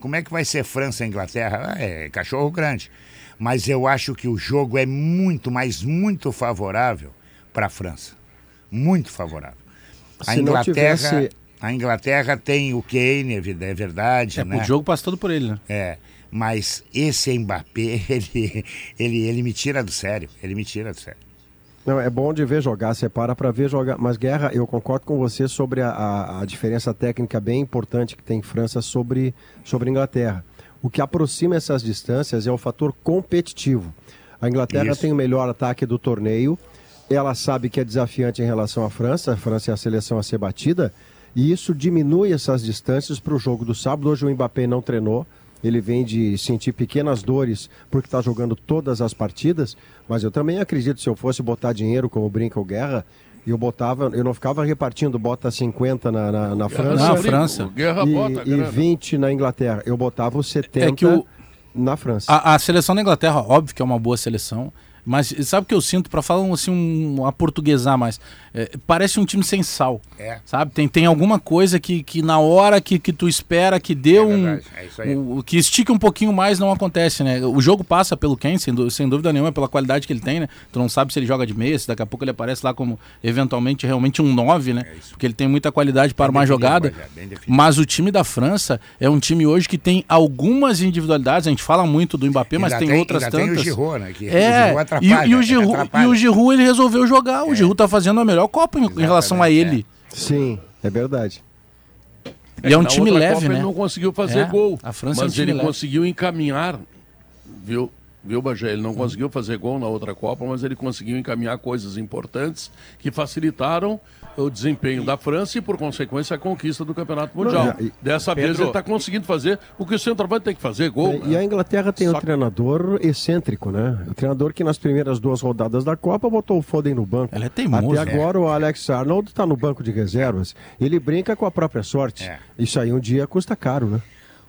como 0.00 0.16
é 0.16 0.22
que 0.22 0.32
vai 0.32 0.44
ser 0.44 0.64
França 0.64 1.04
e 1.04 1.08
Inglaterra? 1.08 1.74
Ah, 1.76 1.80
é 1.80 2.10
cachorro 2.10 2.50
grande. 2.50 2.90
Mas 3.38 3.68
eu 3.68 3.86
acho 3.86 4.14
que 4.16 4.26
o 4.26 4.36
jogo 4.36 4.76
é 4.76 4.84
muito, 4.84 5.48
mas 5.50 5.80
muito 5.82 6.32
favorável 6.32 7.12
para 7.52 7.66
a 7.66 7.70
França. 7.70 8.14
Muito 8.70 9.10
favorável. 9.12 9.56
A 10.26 10.32
Se 10.34 10.40
Inglaterra, 10.40 10.96
tivesse- 10.96 11.30
a 11.60 11.72
Inglaterra 11.72 12.36
tem 12.36 12.74
o 12.74 12.82
Kane, 12.82 13.34
é 13.34 13.38
é 13.70 13.74
verdade, 13.74 14.40
É, 14.40 14.44
né? 14.44 14.58
O 14.58 14.64
jogo 14.64 14.82
passa 14.84 15.04
todo 15.04 15.16
por 15.16 15.30
ele, 15.30 15.50
né? 15.50 15.60
É, 15.68 15.98
mas 16.30 16.84
esse 16.94 17.36
Mbappé, 17.38 18.02
ele, 18.08 18.64
ele, 18.98 19.18
ele 19.28 19.42
me 19.42 19.52
tira 19.52 19.82
do 19.82 19.90
sério. 19.90 20.28
Ele 20.42 20.54
me 20.54 20.64
tira 20.64 20.92
do 20.92 21.00
sério. 21.00 21.20
Não, 21.84 21.98
é 21.98 22.10
bom 22.10 22.32
de 22.32 22.44
ver 22.44 22.62
jogar, 22.62 22.94
você 22.94 23.08
para 23.08 23.34
para 23.34 23.50
ver 23.50 23.68
jogar. 23.68 23.96
Mas, 23.98 24.16
Guerra, 24.16 24.50
eu 24.52 24.66
concordo 24.66 25.06
com 25.06 25.18
você 25.18 25.48
sobre 25.48 25.80
a, 25.80 25.90
a, 25.90 26.40
a 26.42 26.44
diferença 26.44 26.92
técnica 26.92 27.40
bem 27.40 27.60
importante 27.60 28.16
que 28.16 28.22
tem 28.22 28.42
França 28.42 28.82
sobre, 28.82 29.34
sobre 29.64 29.88
Inglaterra. 29.90 30.44
O 30.82 30.88
que 30.88 31.00
aproxima 31.00 31.56
essas 31.56 31.82
distâncias 31.82 32.46
é 32.46 32.52
o 32.52 32.58
fator 32.58 32.94
competitivo. 33.02 33.92
A 34.40 34.48
Inglaterra 34.48 34.92
Isso. 34.92 35.00
tem 35.00 35.12
o 35.12 35.14
melhor 35.14 35.48
ataque 35.48 35.84
do 35.84 35.98
torneio, 35.98 36.58
ela 37.08 37.34
sabe 37.34 37.68
que 37.68 37.80
é 37.80 37.84
desafiante 37.84 38.40
em 38.40 38.46
relação 38.46 38.84
à 38.84 38.90
França, 38.90 39.32
a 39.32 39.36
França 39.36 39.70
é 39.70 39.74
a 39.74 39.76
seleção 39.76 40.18
a 40.18 40.22
ser 40.22 40.38
batida, 40.38 40.92
e 41.34 41.52
isso 41.52 41.74
diminui 41.74 42.32
essas 42.32 42.62
distâncias 42.64 43.20
para 43.20 43.34
o 43.34 43.38
jogo 43.38 43.64
do 43.64 43.74
sábado. 43.74 44.08
Hoje 44.08 44.24
o 44.24 44.30
Mbappé 44.30 44.66
não 44.66 44.80
treinou, 44.80 45.26
ele 45.62 45.80
vem 45.80 46.04
de 46.04 46.36
sentir 46.38 46.72
pequenas 46.72 47.22
dores 47.22 47.68
porque 47.90 48.06
está 48.06 48.20
jogando 48.22 48.54
todas 48.56 49.00
as 49.00 49.12
partidas, 49.14 49.76
mas 50.08 50.22
eu 50.24 50.30
também 50.30 50.58
acredito, 50.58 51.00
se 51.00 51.08
eu 51.08 51.14
fosse 51.16 51.42
botar 51.42 51.72
dinheiro, 51.72 52.08
como 52.08 52.28
brinca 52.30 52.58
o 52.58 52.64
Guerra, 52.64 53.04
eu 53.46 53.56
botava, 53.56 54.10
eu 54.12 54.22
não 54.22 54.34
ficava 54.34 54.64
repartindo 54.64 55.18
bota 55.18 55.50
50 55.50 56.12
na, 56.12 56.30
na, 56.30 56.54
na 56.54 56.68
França, 56.68 57.08
Na 57.08 57.16
França. 57.16 57.66
Guerra 57.74 58.02
e, 58.04 58.12
bota, 58.14 58.42
e 58.42 58.44
grana. 58.44 58.64
20 58.70 59.18
na 59.18 59.32
Inglaterra. 59.32 59.82
Eu 59.86 59.96
botava 59.96 60.38
os 60.38 60.46
70 60.50 60.86
É 60.86 60.92
que 60.92 61.06
o- 61.06 61.24
na 61.74 61.96
França. 61.96 62.30
A, 62.30 62.54
a 62.54 62.58
seleção 62.58 62.94
da 62.94 63.00
Inglaterra, 63.00 63.40
óbvio 63.40 63.74
que 63.74 63.80
é 63.80 63.84
uma 63.84 63.98
boa 63.98 64.16
seleção, 64.16 64.72
mas 65.04 65.34
sabe 65.42 65.64
o 65.64 65.66
que 65.66 65.74
eu 65.74 65.80
sinto, 65.80 66.08
para 66.10 66.22
falar 66.22 66.42
um, 66.42 66.52
assim, 66.54 66.70
um, 66.70 67.24
a 67.26 67.32
portuguesar 67.32 67.96
mais? 67.96 68.20
É, 68.52 68.70
parece 68.86 69.20
um 69.20 69.24
time 69.24 69.44
sem 69.44 69.62
sal. 69.62 70.00
É. 70.18 70.38
Sabe? 70.44 70.72
Tem, 70.72 70.88
tem 70.88 71.06
alguma 71.06 71.38
coisa 71.38 71.78
que, 71.78 72.02
que 72.02 72.20
na 72.20 72.38
hora 72.40 72.80
que, 72.80 72.98
que 72.98 73.12
tu 73.12 73.28
espera 73.28 73.78
que 73.78 73.94
dê 73.94 74.16
É 74.16 74.22
um, 74.22 74.42
verdade, 74.42 74.66
é 74.98 75.16
um- 75.16 75.42
Que 75.42 75.56
estique 75.56 75.92
um 75.92 75.98
pouquinho 75.98 76.32
mais, 76.32 76.58
não 76.58 76.72
acontece, 76.72 77.22
né? 77.22 77.40
O 77.44 77.60
jogo 77.60 77.84
passa 77.84 78.16
pelo 78.16 78.36
Ken, 78.36 78.58
sem, 78.58 78.74
sem 78.90 79.08
dúvida 79.08 79.32
nenhuma, 79.32 79.52
pela 79.52 79.68
qualidade 79.68 80.06
que 80.06 80.12
ele 80.12 80.20
tem, 80.20 80.40
né? 80.40 80.48
Tu 80.72 80.78
não 80.78 80.88
sabe 80.88 81.12
se 81.12 81.18
ele 81.18 81.26
joga 81.26 81.46
de 81.46 81.54
meia, 81.54 81.78
se 81.78 81.86
daqui 81.86 82.02
a 82.02 82.06
pouco 82.06 82.24
ele 82.24 82.32
aparece 82.32 82.64
lá 82.66 82.74
como 82.74 82.98
eventualmente 83.22 83.86
realmente 83.86 84.20
um 84.20 84.34
9, 84.34 84.72
né? 84.74 84.82
É. 84.84 84.94
Porque 85.10 85.26
ele 85.26 85.34
tem 85.34 85.46
muita 85.46 85.70
qualidade 85.70 86.12
para 86.12 86.26
armar 86.26 86.42
definido, 86.44 86.62
jogada. 86.66 86.90
Definido. 86.90 87.40
Mas 87.46 87.78
o 87.78 87.86
time 87.86 88.10
da 88.10 88.24
França 88.24 88.80
é 88.98 89.08
um 89.08 89.20
time 89.20 89.46
hoje 89.46 89.68
que 89.68 89.78
tem 89.78 90.04
algumas 90.08 90.80
individualidades. 90.80 91.46
A 91.46 91.50
gente 91.50 91.62
fala 91.62 91.86
muito 91.86 92.18
do 92.18 92.26
Mbappé, 92.26 92.58
mas 92.58 92.72
Ainda 92.72 92.86
tem, 92.86 92.98
outras 92.98 93.22
tantas. 93.22 93.40
Tem 93.40 93.50
o 93.50 93.58
Giroud, 93.58 94.00
né? 94.00 94.12
Que 94.12 94.26
o 94.26 94.36
É, 94.36 94.72
Giroud 94.98 95.06
e, 95.06 95.12
atrapalha, 95.12 95.30
e 95.30 95.34
o 95.34 95.42
Giroud, 95.42 95.72
atrapalha. 95.74 96.04
e 96.04 96.06
o 96.08 96.14
Giroud 96.14 96.54
ele 96.54 96.62
resolveu 96.64 97.06
jogar. 97.06 97.44
O 97.44 97.54
Giroud 97.54 97.76
tá 97.76 97.86
fazendo 97.88 98.20
a 98.20 98.24
melhor 98.24 98.48
Copa 98.48 98.78
em, 98.78 98.84
em 98.84 99.00
relação 99.00 99.42
a 99.42 99.50
Exatamente, 99.50 99.76
ele. 99.76 99.86
Sim, 100.08 100.58
é 100.82 100.90
verdade. 100.90 101.42
E 102.62 102.72
é 102.72 102.76
um 102.76 102.84
time 102.84 103.10
leve, 103.10 103.34
Copa 103.34 103.48
né? 103.48 103.54
Ele 103.54 103.62
não 103.62 103.72
conseguiu 103.72 104.12
fazer 104.12 104.40
É, 104.40 104.44
gol. 104.44 104.78
a 104.82 104.92
França 104.92 105.20
é 105.20 105.22
um 105.22 105.26
mas 105.26 105.32
time 105.34 105.44
ele 105.46 105.52
leve. 105.54 105.66
conseguiu 105.66 106.04
encaminhar, 106.04 106.78
viu? 107.64 107.90
Viu, 108.22 108.42
Bagé? 108.42 108.72
Ele 108.72 108.82
não 108.82 108.94
conseguiu 108.94 109.30
fazer 109.30 109.56
gol 109.56 109.78
na 109.78 109.86
outra 109.86 110.14
Copa, 110.14 110.44
mas 110.44 110.62
ele 110.62 110.76
conseguiu 110.76 111.16
encaminhar 111.16 111.56
coisas 111.58 111.96
importantes 111.96 112.70
que 112.98 113.10
facilitaram 113.10 113.98
o 114.36 114.50
desempenho 114.50 115.02
da 115.04 115.16
França 115.16 115.56
e, 115.56 115.60
por 115.60 115.76
consequência, 115.78 116.36
a 116.36 116.38
conquista 116.38 116.84
do 116.84 116.94
Campeonato 116.94 117.36
Mundial. 117.36 117.74
e- 117.80 117.90
Dessa 118.02 118.34
vez 118.34 118.48
Pedro- 118.48 118.62
ele 118.64 118.68
está 118.70 118.82
conseguindo 118.82 119.24
fazer 119.24 119.58
o 119.78 119.86
que 119.86 119.94
o 119.94 119.98
centroavante 119.98 120.44
tem 120.44 120.54
que 120.54 120.60
fazer, 120.60 120.90
gol. 120.90 121.14
É, 121.24 121.28
E 121.28 121.36
a 121.36 121.42
Inglaterra 121.42 121.92
tem 121.92 122.08
Só 122.10 122.16
um 122.18 122.20
treinador 122.20 122.98
excêntrico, 123.02 123.70
né? 123.70 123.98
O 124.08 124.14
treinador 124.14 124.52
que 124.52 124.62
nas 124.62 124.76
primeiras 124.78 125.18
duas 125.18 125.40
rodadas 125.40 125.82
da 125.84 125.96
Copa 125.96 126.28
botou 126.28 126.58
o 126.58 126.62
Foden 126.62 126.94
no 126.94 127.06
banco. 127.06 127.34
Ele 127.34 127.46
é 127.46 127.48
teimoso, 127.48 127.98
Até 127.98 128.12
agora 128.14 128.38
o 128.38 128.48
Alex 128.48 128.88
Arnold 128.90 129.28
está 129.30 129.46
no 129.46 129.56
banco 129.56 129.82
de 129.82 129.90
reservas. 129.90 130.54
Ele 130.80 130.98
brinca 131.00 131.34
com 131.34 131.46
a 131.46 131.50
própria 131.50 131.82
sorte. 131.82 132.24
É. 132.24 132.38
Isso 132.58 132.78
aí 132.78 132.92
um 132.92 133.00
dia 133.00 133.26
custa 133.26 133.56
caro, 133.56 133.86
né? 133.86 134.00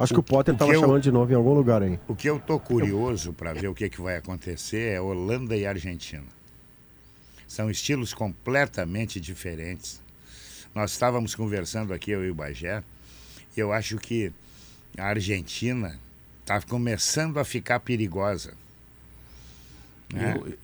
Acho 0.03 0.13
que 0.13 0.19
o 0.19 0.23
Potter 0.23 0.53
o 0.53 0.55
estava 0.55 0.73
chamando 0.73 1.01
de 1.01 1.11
novo 1.11 1.31
em 1.31 1.35
algum 1.35 1.53
lugar 1.53 1.81
aí. 1.81 1.99
O 2.07 2.15
que 2.15 2.29
eu 2.29 2.39
tô 2.39 2.59
curioso 2.59 3.33
para 3.33 3.53
ver 3.53 3.67
o 3.67 3.73
que, 3.73 3.89
que 3.89 4.01
vai 4.01 4.17
acontecer 4.17 4.93
é 4.93 5.01
Holanda 5.01 5.55
e 5.55 5.65
Argentina. 5.65 6.23
São 7.47 7.69
estilos 7.69 8.13
completamente 8.13 9.19
diferentes. 9.19 10.01
Nós 10.73 10.91
estávamos 10.91 11.35
conversando 11.35 11.93
aqui, 11.93 12.11
eu 12.11 12.25
e 12.25 12.31
o 12.31 12.35
Bagé, 12.35 12.81
e 13.55 13.59
eu 13.59 13.73
acho 13.73 13.97
que 13.97 14.31
a 14.97 15.05
Argentina 15.05 15.99
está 16.41 16.61
começando 16.61 17.37
a 17.39 17.43
ficar 17.43 17.79
perigosa. 17.81 18.53
né? 20.13 20.35
Eu 20.37 20.57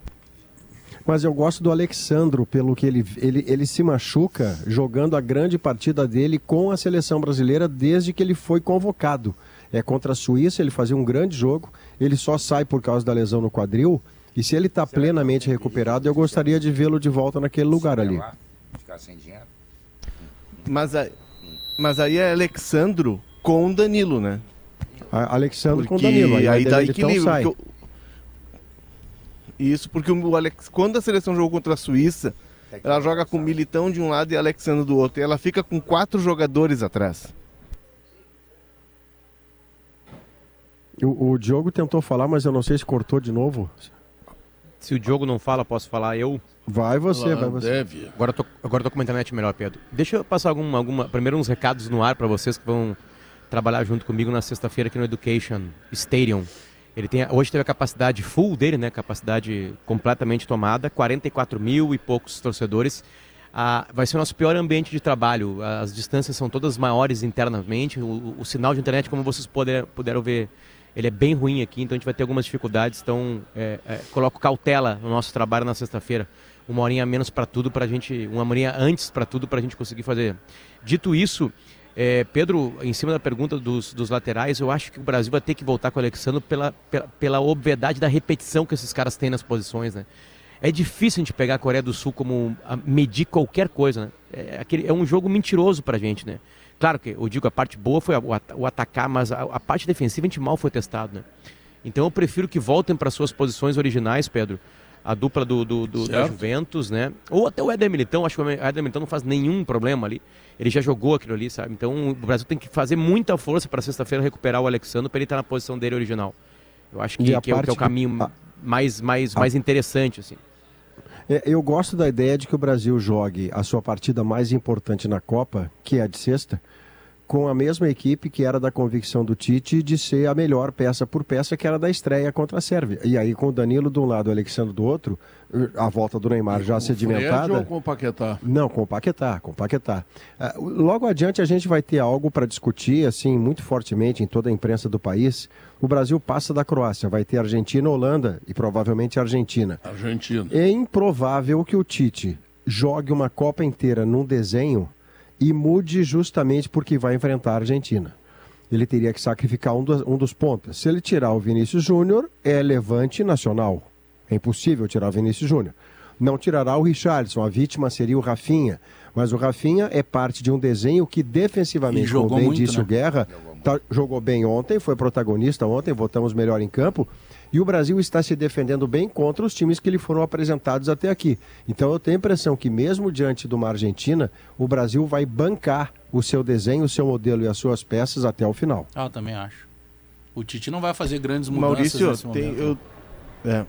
Mas 1.07 1.25
eu 1.25 1.33
gosto 1.33 1.63
do 1.63 1.71
Alexandro, 1.71 2.45
pelo 2.47 2.77
que 2.77 2.87
ele, 2.87 3.05
ele, 3.17 3.45
ele 3.49 3.67
se 3.67 3.83
machuca 3.83 4.59
jogando 4.67 5.17
a 5.17 5.21
grande 5.21 5.59
partida 5.59 6.07
dele 6.07 6.39
com 6.39 6.71
a 6.71 6.77
seleção 6.77 7.21
brasileira 7.21 7.67
desde 7.67 8.13
que 8.13 8.23
ele 8.23 8.35
foi 8.35 8.61
convocado. 8.61 9.35
É 9.73 9.83
contra 9.83 10.13
a 10.13 10.15
Suíça, 10.17 10.61
ele 10.63 10.71
fazia 10.71 10.97
um 10.97 11.05
grande 11.05 11.37
jogo, 11.37 11.69
ele 12.01 12.17
só 12.17 12.37
sai 12.37 12.65
por 12.65 12.83
causa 12.83 13.05
da 13.05 13.13
lesão 13.13 13.41
no 13.41 13.51
quadril. 13.51 14.01
E 14.37 14.43
se 14.45 14.55
ele 14.55 14.67
está 14.67 14.87
plenamente 14.87 15.49
recuperado, 15.49 16.07
eu 16.09 16.15
gostaria 16.15 16.61
de 16.61 16.71
vê-lo 16.71 17.01
de 17.01 17.09
volta 17.09 17.41
naquele 17.41 17.69
lugar 17.69 17.99
ali. 17.99 18.17
lá, 18.17 18.35
ficar 18.79 18.99
sem 18.99 19.17
dinheiro. 19.17 19.45
Mas, 20.69 20.95
aí- 20.95 21.11
mas 21.79 21.99
aí 21.99 22.19
é 22.19 22.31
Alexandro 22.33 23.21
com 23.43 23.73
Danilo, 23.73 24.21
né? 24.21 24.39
A- 25.11 25.35
Alexandro 25.35 25.85
com 25.87 25.97
Porque 25.97 26.07
Danilo. 26.07 26.37
aí, 26.37 26.47
aí 26.47 26.65
dá 26.65 26.83
então, 26.85 27.11
equilíbrio. 27.11 27.57
Isso, 29.61 29.91
porque 29.91 30.11
o 30.11 30.37
Alex... 30.37 30.71
quando 30.71 30.97
a 30.97 31.03
seleção 31.03 31.35
jogou 31.35 31.51
contra 31.51 31.75
a 31.75 31.77
Suíça, 31.77 32.35
ela 32.83 32.99
joga 33.01 33.27
com 33.27 33.39
Militão 33.39 33.91
de 33.91 34.01
um 34.01 34.09
lado 34.09 34.33
e 34.33 34.37
Alexandre 34.37 34.87
do 34.87 34.97
outro. 34.97 35.21
E 35.21 35.23
ela 35.23 35.37
fica 35.37 35.63
com 35.63 35.79
quatro 35.79 36.19
jogadores 36.19 36.83
atrás. 36.83 37.35
O, 41.03 41.33
o 41.33 41.39
Diogo 41.39 41.71
tentou 41.71 42.01
falar, 42.01 42.27
mas 42.27 42.47
eu 42.47 42.53
não 42.53 42.63
sei 42.63 42.79
se 42.79 42.85
cortou 42.85 43.21
de 43.21 43.31
novo. 43.31 43.71
Se 44.79 44.95
o 44.95 44.99
Diogo 44.99 45.27
não 45.27 45.39
fala, 45.39 45.63
posso 45.63 45.91
falar 45.91 46.17
eu? 46.17 46.41
Vai 46.67 46.99
você, 46.99 47.33
Ah, 47.33 47.35
vai 47.37 47.51
você. 47.51 47.71
Deve. 47.71 48.09
Agora 48.15 48.31
eu 48.31 48.35
tô, 48.35 48.47
agora 48.65 48.83
tô 48.83 48.91
com 48.91 49.01
a 49.01 49.03
internet 49.03 49.35
melhor, 49.35 49.53
Pedro. 49.53 49.79
Deixa 49.93 50.17
eu 50.17 50.25
passar 50.25 50.49
alguma, 50.49 50.79
alguma, 50.79 51.07
primeiro 51.07 51.37
uns 51.37 51.49
recados 51.49 51.89
no 51.91 52.03
ar 52.03 52.17
para 52.17 52.27
vocês 52.27 52.57
que 52.57 52.65
vão 52.65 52.97
trabalhar 53.51 53.85
junto 53.85 54.07
comigo 54.07 54.31
na 54.31 54.41
sexta-feira 54.41 54.89
aqui 54.89 54.97
no 54.97 55.05
Education 55.05 55.69
Stadium. 55.93 56.45
Ele 56.97 57.09
tem, 57.09 57.27
hoje 57.31 57.51
teve 57.51 57.63
a 57.63 57.65
capacidade 57.65 58.23
full 58.23 58.57
dele, 58.57 58.77
né? 58.77 58.91
Capacidade 58.91 59.75
completamente 59.87 60.47
tomada, 60.47 60.91
44 60.91 61.61
mil 61.61 61.95
e 61.95 61.99
poucos 61.99 62.41
torcedores. 62.41 63.05
Ah, 63.53 63.87
vai 63.93 64.07
ser 64.07 64.17
o 64.17 64.19
nosso 64.19 64.35
pior 64.35 64.55
ambiente 64.57 64.91
de 64.91 65.01
trabalho. 65.01 65.63
As 65.63 65.95
distâncias 65.95 66.37
são 66.37 66.49
todas 66.49 66.79
maiores 66.79 67.23
internamente. 67.23 68.01
O, 68.01 68.37
o 68.39 68.45
sinal 68.45 68.75
de 68.75 68.81
internet, 68.81 69.11
como 69.11 69.23
vocês 69.23 69.47
puder, 69.47 69.87
puderam 69.87 70.23
ver, 70.23 70.49
ele 70.95 71.07
é 71.07 71.11
bem 71.11 71.35
ruim 71.35 71.63
aqui, 71.63 71.83
então 71.83 71.95
a 71.95 71.99
gente 71.99 72.05
vai 72.05 72.15
ter 72.15 72.23
algumas 72.23 72.45
dificuldades. 72.45 73.01
Então, 73.03 73.43
é, 73.55 73.79
é, 73.87 74.01
coloco 74.13 74.39
cautela 74.39 74.99
no 75.03 75.09
nosso 75.09 75.33
trabalho 75.33 75.65
na 75.65 75.75
sexta-feira. 75.75 76.29
Uma 76.69 76.83
horinha 76.83 77.05
menos 77.05 77.31
para 77.31 77.47
tudo, 77.47 77.71
para 77.71 77.87
gente, 77.87 78.29
uma 78.33 78.49
horinha 78.49 78.75
antes 78.77 79.11
para 79.11 79.25
tudo, 79.25 79.49
para 79.49 79.59
a 79.59 79.63
gente 79.63 79.77
conseguir 79.77 80.05
fazer. 80.05 80.37
Dito 80.85 81.15
isso, 81.15 81.53
É, 81.97 82.25
Pedro, 82.25 82.75
em 82.83 82.93
cima 82.93 83.13
da 83.13 83.21
pergunta 83.21 83.59
dos, 83.59 83.93
dos 83.93 84.11
laterais, 84.11 84.61
eu 84.61 84.71
acho 84.71 84.93
que 84.93 85.01
o 85.01 85.03
Brasil 85.03 85.31
vai 85.31 85.41
ter 85.41 85.55
que 85.55 85.65
voltar 85.65 85.91
com 85.91 85.99
o 85.99 86.03
Alexandre 86.03 86.41
pela, 86.41 86.73
pela, 86.91 87.09
pela 87.19 87.41
obviedade 87.41 88.01
da 88.01 88.07
repetição 88.07 88.65
que 88.65 88.75
esses 88.75 88.93
caras 88.93 89.17
têm 89.17 89.31
nas 89.31 89.43
posições, 89.43 89.95
né? 89.95 90.07
É 90.63 90.71
difícil 90.71 91.21
a 91.21 91.23
gente 91.23 91.33
pegar 91.33 91.55
a 91.55 91.59
Coreia 91.59 91.83
do 91.83 91.93
Sul 91.93 92.13
como 92.13 92.57
medir 92.85 93.25
qualquer 93.25 93.69
coisa, 93.69 94.07
né? 94.07 94.13
É, 94.33 94.59
aquele, 94.61 94.87
é 94.87 94.93
um 94.93 95.07
jogo 95.07 95.29
mentiroso 95.29 95.83
pra 95.83 95.97
gente, 95.99 96.27
né? 96.27 96.39
Claro 96.79 96.99
que 96.99 97.11
eu 97.11 97.29
digo 97.29 97.47
a 97.47 97.51
parte 97.51 97.77
boa 97.77 98.01
foi 98.01 98.17
o, 98.17 98.33
at 98.33 98.43
o 98.55 98.67
atacar, 98.67 99.09
mas 99.09 99.33
a, 99.33 99.43
a, 99.43 99.61
parte 99.61 99.87
defensiva 99.87 100.27
a 100.27 100.29
gente 100.29 100.41
mal 100.41 100.57
foi 100.57 100.71
testado, 100.71 101.17
né? 101.17 101.25
Então 101.85 102.05
eu 102.05 102.11
prefiro 102.11 102.47
que 102.47 102.59
voltem 102.59 102.95
para 102.95 103.11
suas 103.11 103.33
posições 103.33 103.79
originais, 103.79 104.29
Pedro. 104.29 104.61
A 105.05 105.15
dupla 105.15 105.45
do, 105.45 105.65
do, 105.65 105.87
do 105.87 106.09
da 106.09 106.27
Juventus, 106.27 106.91
né? 106.91 107.13
Ou 107.31 107.47
até 107.47 107.63
o 107.63 107.71
Éder 107.71 107.91
Militão, 107.91 108.27
acho 108.27 108.37
que 108.37 108.43
o 108.43 108.51
Éder 108.51 108.83
Militão 108.83 109.01
não 109.01 109.07
faz 109.07 109.23
nenhum 109.23 109.65
problema 109.65 110.07
ali. 110.07 110.21
Ele 110.59 110.69
já 110.69 110.81
jogou 110.81 111.15
aquilo 111.15 111.35
ali, 111.35 111.49
sabe? 111.49 111.73
Então 111.73 112.11
o 112.11 112.15
Brasil 112.15 112.47
tem 112.47 112.59
que 112.59 112.69
fazer 112.69 112.97
muita 112.97 113.37
força 113.39 113.67
para 113.67 113.81
sexta-feira 113.81 114.23
recuperar 114.23 114.61
o 114.61 114.67
Alexandre 114.67 115.09
para 115.09 115.19
ele 115.19 115.25
estar 115.25 115.37
na 115.37 115.43
posição 115.43 115.79
dele 115.79 115.95
original. 115.95 116.35
Eu 116.93 117.01
acho 117.01 117.17
que, 117.17 117.25
que, 117.25 117.35
é, 117.35 117.41
que 117.41 117.51
é, 117.71 117.73
o 117.73 117.77
caminho 117.77 118.11
do... 118.11 118.31
mais, 118.63 119.01
mais, 119.01 119.35
mais 119.35 119.55
interessante, 119.55 120.21
assim. 120.21 120.37
É, 121.29 121.43
eu 121.47 121.63
gosto 121.63 121.97
da 121.97 122.09
ideia 122.09 122.37
de 122.37 122.47
que 122.49 122.55
o 122.55 122.59
Brasil 122.59 122.99
jogue 122.99 123.51
a 123.53 123.63
sua 123.63 123.81
partida 123.81 124.25
mais 124.25 124.53
importante 124.53 125.07
na 125.07 125.21
Copa, 125.21 125.71
que 125.85 125.97
é 125.97 126.03
a 126.03 126.07
de 126.07 126.19
sexta, 126.19 126.61
com 127.31 127.47
a 127.47 127.55
mesma 127.55 127.89
equipe 127.89 128.29
que 128.29 128.45
era 128.45 128.59
da 128.59 128.73
convicção 128.73 129.25
do 129.25 129.37
Tite 129.37 129.85
de 129.85 129.97
ser 129.97 130.27
a 130.27 130.35
melhor 130.35 130.73
peça 130.73 131.07
por 131.07 131.23
peça, 131.23 131.57
que 131.57 131.65
era 131.65 131.79
da 131.79 131.89
estreia 131.89 132.33
contra 132.33 132.59
a 132.59 132.61
Sérvia. 132.61 132.99
E 133.05 133.17
aí, 133.17 133.37
com 133.37 133.47
o 133.47 133.53
Danilo 133.53 133.89
de 133.89 134.01
um 134.01 134.05
lado 134.05 134.27
e 134.27 134.31
o 134.31 134.33
Alexandre 134.33 134.75
do 134.75 134.83
outro, 134.83 135.17
a 135.77 135.89
volta 135.89 136.19
do 136.19 136.29
Neymar 136.29 136.61
já 136.65 136.81
sedimentada. 136.81 137.59
ou 137.59 137.65
com 137.65 137.77
o 137.77 137.81
Paquetá? 137.81 138.37
Não, 138.43 138.69
com 138.69 138.83
o 138.83 138.87
Paquetá, 138.87 139.39
com 139.39 139.53
o 139.53 139.55
Paquetá. 139.55 140.05
Uh, 140.41 140.69
logo 140.69 141.07
adiante 141.07 141.41
a 141.41 141.45
gente 141.45 141.69
vai 141.69 141.81
ter 141.81 142.01
algo 142.01 142.33
para 142.33 142.47
discutir, 142.47 143.07
assim, 143.07 143.39
muito 143.39 143.63
fortemente 143.63 144.25
em 144.25 144.27
toda 144.27 144.51
a 144.51 144.53
imprensa 144.53 144.89
do 144.89 144.99
país. 144.99 145.49
O 145.81 145.87
Brasil 145.87 146.19
passa 146.19 146.53
da 146.53 146.65
Croácia, 146.65 147.09
vai 147.09 147.25
ter 147.25 147.39
Argentina, 147.39 147.89
Holanda 147.89 148.43
e 148.45 148.53
provavelmente 148.53 149.21
Argentina. 149.21 149.79
Argentina. 149.85 150.49
É 150.51 150.69
improvável 150.69 151.65
que 151.65 151.77
o 151.77 151.85
Tite 151.85 152.37
jogue 152.67 153.13
uma 153.13 153.31
Copa 153.31 153.65
inteira 153.65 154.05
num 154.05 154.25
desenho 154.25 154.89
e 155.41 155.53
mude 155.53 156.03
justamente 156.03 156.69
porque 156.69 156.99
vai 156.99 157.15
enfrentar 157.15 157.53
a 157.53 157.57
Argentina. 157.57 158.15
Ele 158.71 158.87
teria 158.87 159.13
que 159.13 159.21
sacrificar 159.21 159.75
um 159.75 159.83
dos, 159.83 160.03
um 160.03 160.17
dos 160.17 160.33
pontos. 160.33 160.81
Se 160.81 160.89
ele 160.89 161.01
tirar 161.01 161.33
o 161.33 161.41
Vinícius 161.41 161.83
Júnior, 161.83 162.31
é 162.45 162.63
levante 162.63 163.25
nacional. 163.25 163.83
É 164.31 164.37
impossível 164.37 164.87
tirar 164.87 165.09
o 165.09 165.13
Vinícius 165.13 165.49
Júnior. 165.49 165.75
Não 166.21 166.37
tirará 166.37 166.77
o 166.77 166.83
Richardson, 166.83 167.43
a 167.43 167.49
vítima 167.49 167.89
seria 167.89 168.17
o 168.17 168.21
Rafinha. 168.21 168.79
Mas 169.15 169.33
o 169.33 169.37
Rafinha 169.37 169.89
é 169.91 170.03
parte 170.03 170.43
de 170.43 170.53
um 170.53 170.59
desenho 170.59 171.07
que 171.07 171.23
defensivamente, 171.23 172.13
como 172.13 172.37
bem 172.37 172.45
muito, 172.45 172.59
disse 172.59 172.77
né? 172.77 172.83
o 172.83 172.87
Guerra, 172.87 173.27
tá, 173.63 173.81
jogou 173.91 174.21
bem 174.21 174.45
ontem, 174.45 174.79
foi 174.81 174.97
protagonista 174.97 175.67
ontem, 175.67 175.93
votamos 175.93 176.33
melhor 176.33 176.61
em 176.61 176.69
campo. 176.69 177.07
E 177.53 177.61
o 177.61 177.65
Brasil 177.65 177.99
está 177.99 178.23
se 178.23 178.37
defendendo 178.37 178.87
bem 178.87 179.09
contra 179.09 179.45
os 179.45 179.55
times 179.55 179.81
que 179.81 179.91
lhe 179.91 179.99
foram 179.99 180.23
apresentados 180.23 180.89
até 180.89 181.11
aqui. 181.11 181.39
Então 181.69 181.93
eu 181.93 181.99
tenho 181.99 182.17
a 182.17 182.19
impressão 182.19 182.57
que, 182.57 182.71
mesmo 182.71 183.11
diante 183.11 183.49
de 183.49 183.55
uma 183.55 183.69
Argentina, 183.69 184.31
o 184.57 184.69
Brasil 184.69 185.05
vai 185.07 185.27
bancar 185.27 185.93
o 186.13 186.23
seu 186.23 186.43
desenho, 186.43 186.85
o 186.85 186.89
seu 186.89 187.07
modelo 187.07 187.43
e 187.43 187.49
as 187.49 187.59
suas 187.59 187.83
peças 187.83 188.25
até 188.25 188.47
o 188.47 188.53
final. 188.53 188.87
Ah, 188.95 189.05
eu 189.05 189.11
também 189.11 189.35
acho. 189.35 189.69
O 190.35 190.45
Tite 190.45 190.71
não 190.71 190.81
vai 190.81 190.95
fazer 190.95 191.19
grandes 191.19 191.49
mudanças 191.49 192.01
Maurício, 192.01 192.33
tem, 192.33 192.55
eu, 192.55 192.79
é, 193.45 193.67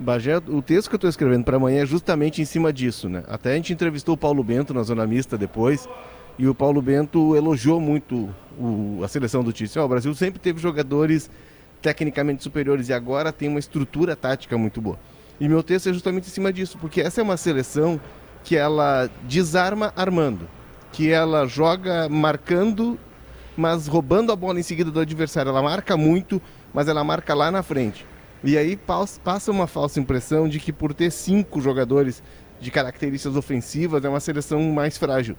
Bagé, 0.00 0.38
o 0.38 0.62
texto 0.62 0.88
que 0.88 0.94
eu 0.94 0.96
estou 0.96 1.10
escrevendo 1.10 1.44
para 1.44 1.58
amanhã 1.58 1.82
é 1.82 1.86
justamente 1.86 2.40
em 2.40 2.44
cima 2.46 2.72
disso, 2.72 3.06
né? 3.06 3.22
Até 3.28 3.52
a 3.52 3.56
gente 3.56 3.72
entrevistou 3.72 4.14
o 4.14 4.18
Paulo 4.18 4.42
Bento 4.42 4.72
na 4.72 4.82
Zona 4.82 5.06
Mista 5.06 5.36
depois, 5.36 5.86
e 6.40 6.48
o 6.48 6.54
Paulo 6.54 6.80
Bento 6.80 7.36
elogiou 7.36 7.78
muito 7.78 8.34
o, 8.58 9.04
a 9.04 9.08
seleção 9.08 9.44
do 9.44 9.52
Tite. 9.52 9.78
Oh, 9.78 9.84
o 9.84 9.88
Brasil 9.88 10.14
sempre 10.14 10.40
teve 10.40 10.58
jogadores 10.58 11.30
tecnicamente 11.82 12.42
superiores 12.42 12.88
e 12.88 12.94
agora 12.94 13.30
tem 13.30 13.46
uma 13.46 13.58
estrutura 13.58 14.16
tática 14.16 14.56
muito 14.56 14.80
boa. 14.80 14.98
E 15.38 15.46
meu 15.46 15.62
texto 15.62 15.90
é 15.90 15.92
justamente 15.92 16.28
em 16.28 16.30
cima 16.30 16.50
disso, 16.50 16.78
porque 16.78 17.02
essa 17.02 17.20
é 17.20 17.22
uma 17.22 17.36
seleção 17.36 18.00
que 18.42 18.56
ela 18.56 19.10
desarma 19.24 19.92
armando, 19.94 20.48
que 20.92 21.10
ela 21.10 21.46
joga 21.46 22.08
marcando, 22.08 22.98
mas 23.54 23.86
roubando 23.86 24.32
a 24.32 24.36
bola 24.36 24.58
em 24.58 24.62
seguida 24.62 24.90
do 24.90 24.98
adversário. 24.98 25.50
Ela 25.50 25.60
marca 25.60 25.94
muito, 25.94 26.40
mas 26.72 26.88
ela 26.88 27.04
marca 27.04 27.34
lá 27.34 27.50
na 27.50 27.62
frente. 27.62 28.06
E 28.42 28.56
aí 28.56 28.78
passa 28.78 29.50
uma 29.50 29.66
falsa 29.66 30.00
impressão 30.00 30.48
de 30.48 30.58
que 30.58 30.72
por 30.72 30.94
ter 30.94 31.12
cinco 31.12 31.60
jogadores 31.60 32.22
de 32.58 32.70
características 32.70 33.36
ofensivas 33.36 34.02
é 34.02 34.08
uma 34.08 34.20
seleção 34.20 34.62
mais 34.72 34.96
frágil. 34.96 35.36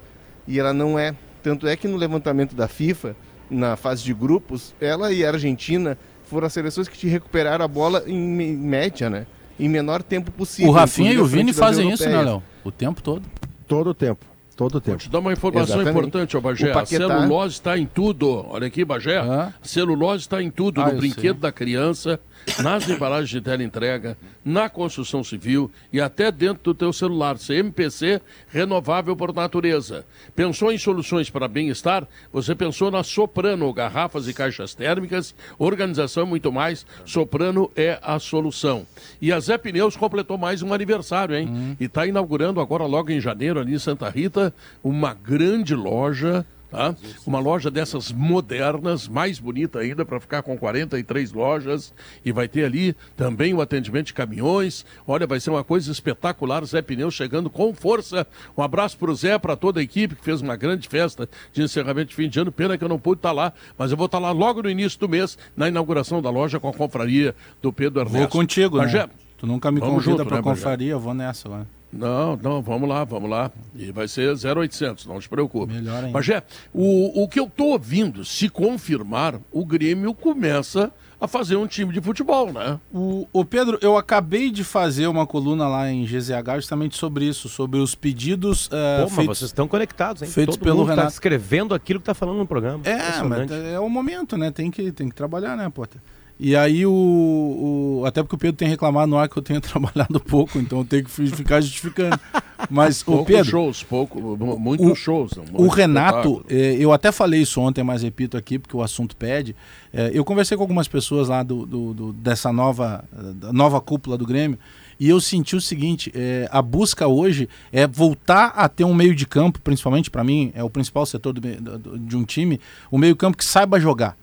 E 0.47 0.59
ela 0.59 0.73
não 0.73 0.97
é. 0.97 1.15
Tanto 1.43 1.67
é 1.67 1.75
que 1.75 1.87
no 1.87 1.97
levantamento 1.97 2.55
da 2.55 2.67
FIFA, 2.67 3.15
na 3.49 3.75
fase 3.75 4.03
de 4.03 4.13
grupos, 4.13 4.73
ela 4.79 5.11
e 5.11 5.25
a 5.25 5.29
Argentina 5.29 5.97
foram 6.25 6.47
as 6.47 6.53
seleções 6.53 6.87
que 6.87 6.97
te 6.97 7.07
recuperaram 7.07 7.65
a 7.65 7.67
bola 7.67 8.03
em 8.07 8.17
média, 8.55 9.09
né? 9.09 9.25
Em 9.59 9.67
menor 9.67 10.01
tempo 10.01 10.31
possível. 10.31 10.71
O 10.71 10.73
Rafinha 10.73 11.13
e 11.13 11.19
o 11.19 11.25
Vini 11.25 11.53
fazem 11.53 11.91
isso, 11.91 12.07
né, 12.07 12.21
Léo? 12.21 12.41
O 12.63 12.71
tempo 12.71 13.01
todo. 13.01 13.23
Todo 13.67 13.89
o 13.89 13.93
tempo. 13.93 14.25
Todo 14.55 14.75
o 14.75 14.81
tempo. 14.81 14.97
Vou 14.97 14.99
te 14.99 15.09
dar 15.09 15.19
uma 15.19 15.33
informação 15.33 15.77
Exatamente. 15.77 15.97
importante, 15.97 16.37
ó, 16.37 16.41
Bagé. 16.41 16.71
A 16.71 16.85
celulose 16.85 17.53
está 17.55 17.77
em 17.77 17.85
tudo. 17.85 18.45
Olha 18.47 18.67
aqui, 18.67 18.85
Bagé. 18.85 19.17
Ah. 19.17 19.53
A 19.61 19.67
celulose 19.67 20.21
está 20.21 20.41
em 20.41 20.51
tudo. 20.51 20.81
Ah, 20.81 20.91
no 20.91 20.97
brinquedo 20.97 21.35
sei. 21.35 21.41
da 21.41 21.51
criança, 21.51 22.19
nas 22.61 22.89
embalagens 22.89 23.29
de 23.29 23.41
teleentrega, 23.41 24.17
na 24.43 24.69
construção 24.69 25.23
civil 25.23 25.71
e 25.91 26.01
até 26.01 26.31
dentro 26.31 26.63
do 26.63 26.73
teu 26.73 26.91
celular. 26.93 27.37
CMPC, 27.37 28.21
renovável 28.49 29.15
por 29.15 29.33
natureza. 29.33 30.05
Pensou 30.35 30.71
em 30.71 30.77
soluções 30.77 31.29
para 31.29 31.47
bem-estar? 31.47 32.07
Você 32.31 32.55
pensou 32.55 32.91
na 32.91 33.03
Soprano, 33.03 33.71
garrafas 33.73 34.27
e 34.27 34.33
caixas 34.33 34.73
térmicas, 34.73 35.35
organização 35.57 36.25
muito 36.25 36.51
mais. 36.51 36.85
Soprano 37.05 37.71
é 37.75 37.99
a 38.01 38.19
solução. 38.19 38.85
E 39.21 39.31
a 39.31 39.39
Zé 39.39 39.57
Pneus 39.57 39.95
completou 39.95 40.37
mais 40.37 40.61
um 40.61 40.73
aniversário, 40.73 41.35
hein? 41.35 41.47
Uhum. 41.47 41.75
E 41.79 41.85
está 41.85 42.05
inaugurando 42.05 42.59
agora, 42.59 42.85
logo 42.85 43.11
em 43.11 43.19
janeiro, 43.19 43.59
ali 43.59 43.75
em 43.75 43.79
Santa 43.79 44.09
Rita, 44.09 44.53
uma 44.83 45.13
grande 45.13 45.75
loja 45.75 46.45
Tá? 46.72 46.95
Uma 47.28 47.38
loja 47.38 47.69
dessas 47.69 48.13
modernas, 48.13 49.05
mais 49.05 49.39
bonita 49.39 49.80
ainda, 49.80 50.05
para 50.05 50.22
ficar 50.22 50.41
com 50.41 50.57
43 50.57 51.34
lojas. 51.34 51.93
E 52.24 52.32
vai 52.32 52.47
ter 52.47 52.63
ali 52.63 52.95
também 53.17 53.53
o 53.53 53.59
atendimento 53.59 54.07
de 54.07 54.13
caminhões. 54.13 54.86
Olha, 55.05 55.28
vai 55.28 55.41
ser 55.41 55.49
uma 55.49 55.65
coisa 55.65 55.91
espetacular. 55.91 56.63
Zé 56.63 56.82
Pneus 56.82 57.13
chegando 57.13 57.49
com 57.49 57.74
força. 57.74 58.26
Um 58.57 58.63
abraço 58.63 58.97
para 58.97 59.11
o 59.11 59.15
Zé, 59.15 59.38
para 59.38 59.57
toda 59.57 59.82
a 59.82 59.84
equipe 59.84 60.15
que 60.15 60.24
fez 60.24 60.39
uma 60.39 60.55
grande 60.55 60.88
festa 60.88 61.28
de 61.51 61.61
encerramento 61.61 62.11
de 62.11 62.15
fim 62.15 62.30
de 62.30 62.39
ano. 62.39 62.53
Pena 62.53 62.78
que 62.78 62.84
eu 62.86 62.89
não 62.89 62.97
pude 62.97 63.19
estar 63.19 63.30
tá 63.30 63.34
lá, 63.34 63.53
mas 63.78 63.91
eu 63.91 63.97
vou 63.97 64.05
estar 64.05 64.19
tá 64.19 64.28
lá 64.28 64.32
logo 64.32 64.63
no 64.63 64.69
início 64.69 64.97
do 64.97 65.09
mês, 65.09 65.38
na 65.57 65.67
inauguração 65.67 66.22
da 66.22 66.30
loja 66.30 66.57
com 66.57 66.69
a 66.69 66.74
confraria 66.74 67.36
do 67.61 67.74
Pedro 67.74 67.99
Ernesto. 67.99 68.19
Vou 68.19 68.28
contigo, 68.30 68.78
né? 68.78 68.88
Já... 68.88 69.09
Tu 69.38 69.47
nunca 69.47 69.72
me 69.72 69.82
convida 69.82 70.24
para 70.24 70.38
né, 70.38 70.43
confraria, 70.43 70.91
eu 70.91 70.99
vou 70.99 71.15
nessa 71.15 71.49
lá. 71.49 71.65
Não, 71.91 72.37
não, 72.37 72.61
vamos 72.61 72.87
lá, 72.87 73.03
vamos 73.03 73.29
lá. 73.29 73.51
E 73.75 73.91
vai 73.91 74.07
ser 74.07 74.33
0,800, 74.35 75.05
não 75.05 75.19
se 75.19 75.27
preocupe. 75.27 75.73
Melhor 75.73 76.03
ainda. 76.03 76.11
Mas 76.11 76.29
é, 76.29 76.43
o, 76.73 77.23
o 77.23 77.27
que 77.27 77.39
eu 77.39 77.45
estou 77.45 77.71
ouvindo, 77.71 78.23
se 78.23 78.47
confirmar, 78.49 79.39
o 79.51 79.65
Grêmio 79.65 80.13
começa 80.13 80.91
a 81.21 81.27
fazer 81.27 81.55
um 81.55 81.67
time 81.67 81.93
de 81.93 82.01
futebol, 82.01 82.51
né? 82.51 82.79
O, 82.91 83.27
o 83.31 83.45
Pedro, 83.45 83.77
eu 83.79 83.95
acabei 83.95 84.49
de 84.49 84.63
fazer 84.63 85.05
uma 85.05 85.27
coluna 85.27 85.67
lá 85.67 85.87
em 85.91 86.03
GZH 86.03 86.55
justamente 86.55 86.97
sobre 86.97 87.25
isso, 87.25 87.47
sobre 87.47 87.77
os 87.77 87.93
pedidos 87.93 88.65
uh, 88.67 89.03
Pô, 89.03 89.09
feitos, 89.09 89.37
vocês 89.37 89.49
estão 89.51 89.67
conectados, 89.67 90.23
hein? 90.23 90.29
Feitos 90.29 90.57
Todo 90.57 90.63
pelo 90.63 90.77
mundo 90.77 90.87
tá 90.87 90.93
Renato. 90.93 91.09
Tá 91.09 91.13
escrevendo 91.13 91.75
aquilo 91.75 91.99
que 91.99 92.03
está 92.03 92.15
falando 92.15 92.39
no 92.39 92.47
programa. 92.47 92.81
É, 92.85 93.21
mas 93.21 93.51
é 93.51 93.79
o 93.79 93.87
momento, 93.87 94.35
né? 94.35 94.49
Tem 94.49 94.71
que, 94.71 94.91
tem 94.91 95.09
que 95.09 95.15
trabalhar, 95.15 95.55
né, 95.55 95.69
Potter? 95.69 96.01
E 96.43 96.55
aí 96.55 96.87
o, 96.87 96.91
o, 96.91 98.03
Até 98.03 98.23
porque 98.23 98.33
o 98.33 98.37
Pedro 98.37 98.57
tem 98.57 98.67
reclamado 98.67 99.07
no 99.07 99.15
ar 99.15 99.29
que 99.29 99.37
eu 99.37 99.43
tenho 99.43 99.61
trabalhado 99.61 100.19
pouco, 100.19 100.57
então 100.57 100.79
eu 100.79 100.85
tenho 100.85 101.05
que 101.05 101.11
ficar 101.11 101.61
justificando. 101.61 102.19
Mas 102.67 103.03
o 103.05 103.23
Pedro. 103.23 103.45
shows, 103.45 103.83
pouco, 103.83 104.19
muitos 104.19 104.97
shows. 104.97 105.33
o 105.53 105.67
Renato, 105.67 106.43
eh, 106.49 106.77
eu 106.79 106.91
até 106.91 107.11
falei 107.11 107.41
isso 107.41 107.59
ontem, 107.61 107.83
mas 107.83 108.01
repito 108.01 108.37
aqui, 108.37 108.57
porque 108.57 108.75
o 108.75 108.81
assunto 108.81 109.15
pede. 109.15 109.55
Eh, 109.93 110.11
eu 110.13 110.25
conversei 110.25 110.57
com 110.57 110.63
algumas 110.63 110.87
pessoas 110.87 111.27
lá 111.27 111.43
do, 111.43 111.65
do, 111.65 111.93
do 111.93 112.13
dessa 112.13 112.51
nova, 112.51 113.03
nova 113.51 113.79
cúpula 113.79 114.17
do 114.17 114.25
Grêmio. 114.25 114.57
E 114.99 115.09
eu 115.09 115.19
senti 115.19 115.55
o 115.55 115.61
seguinte: 115.61 116.11
é, 116.15 116.47
a 116.51 116.61
busca 116.61 117.07
hoje 117.07 117.49
é 117.71 117.87
voltar 117.87 118.53
a 118.55 118.69
ter 118.69 118.83
um 118.83 118.93
meio 118.93 119.15
de 119.15 119.25
campo, 119.25 119.59
principalmente 119.59 120.09
para 120.09 120.23
mim, 120.23 120.51
é 120.55 120.63
o 120.63 120.69
principal 120.69 121.05
setor 121.05 121.33
do, 121.33 121.41
do, 121.41 121.99
de 121.99 122.15
um 122.15 122.23
time, 122.23 122.59
um 122.91 122.97
meio-campo 122.99 123.37
que 123.37 123.45
saiba 123.45 123.79
jogar. 123.79 124.15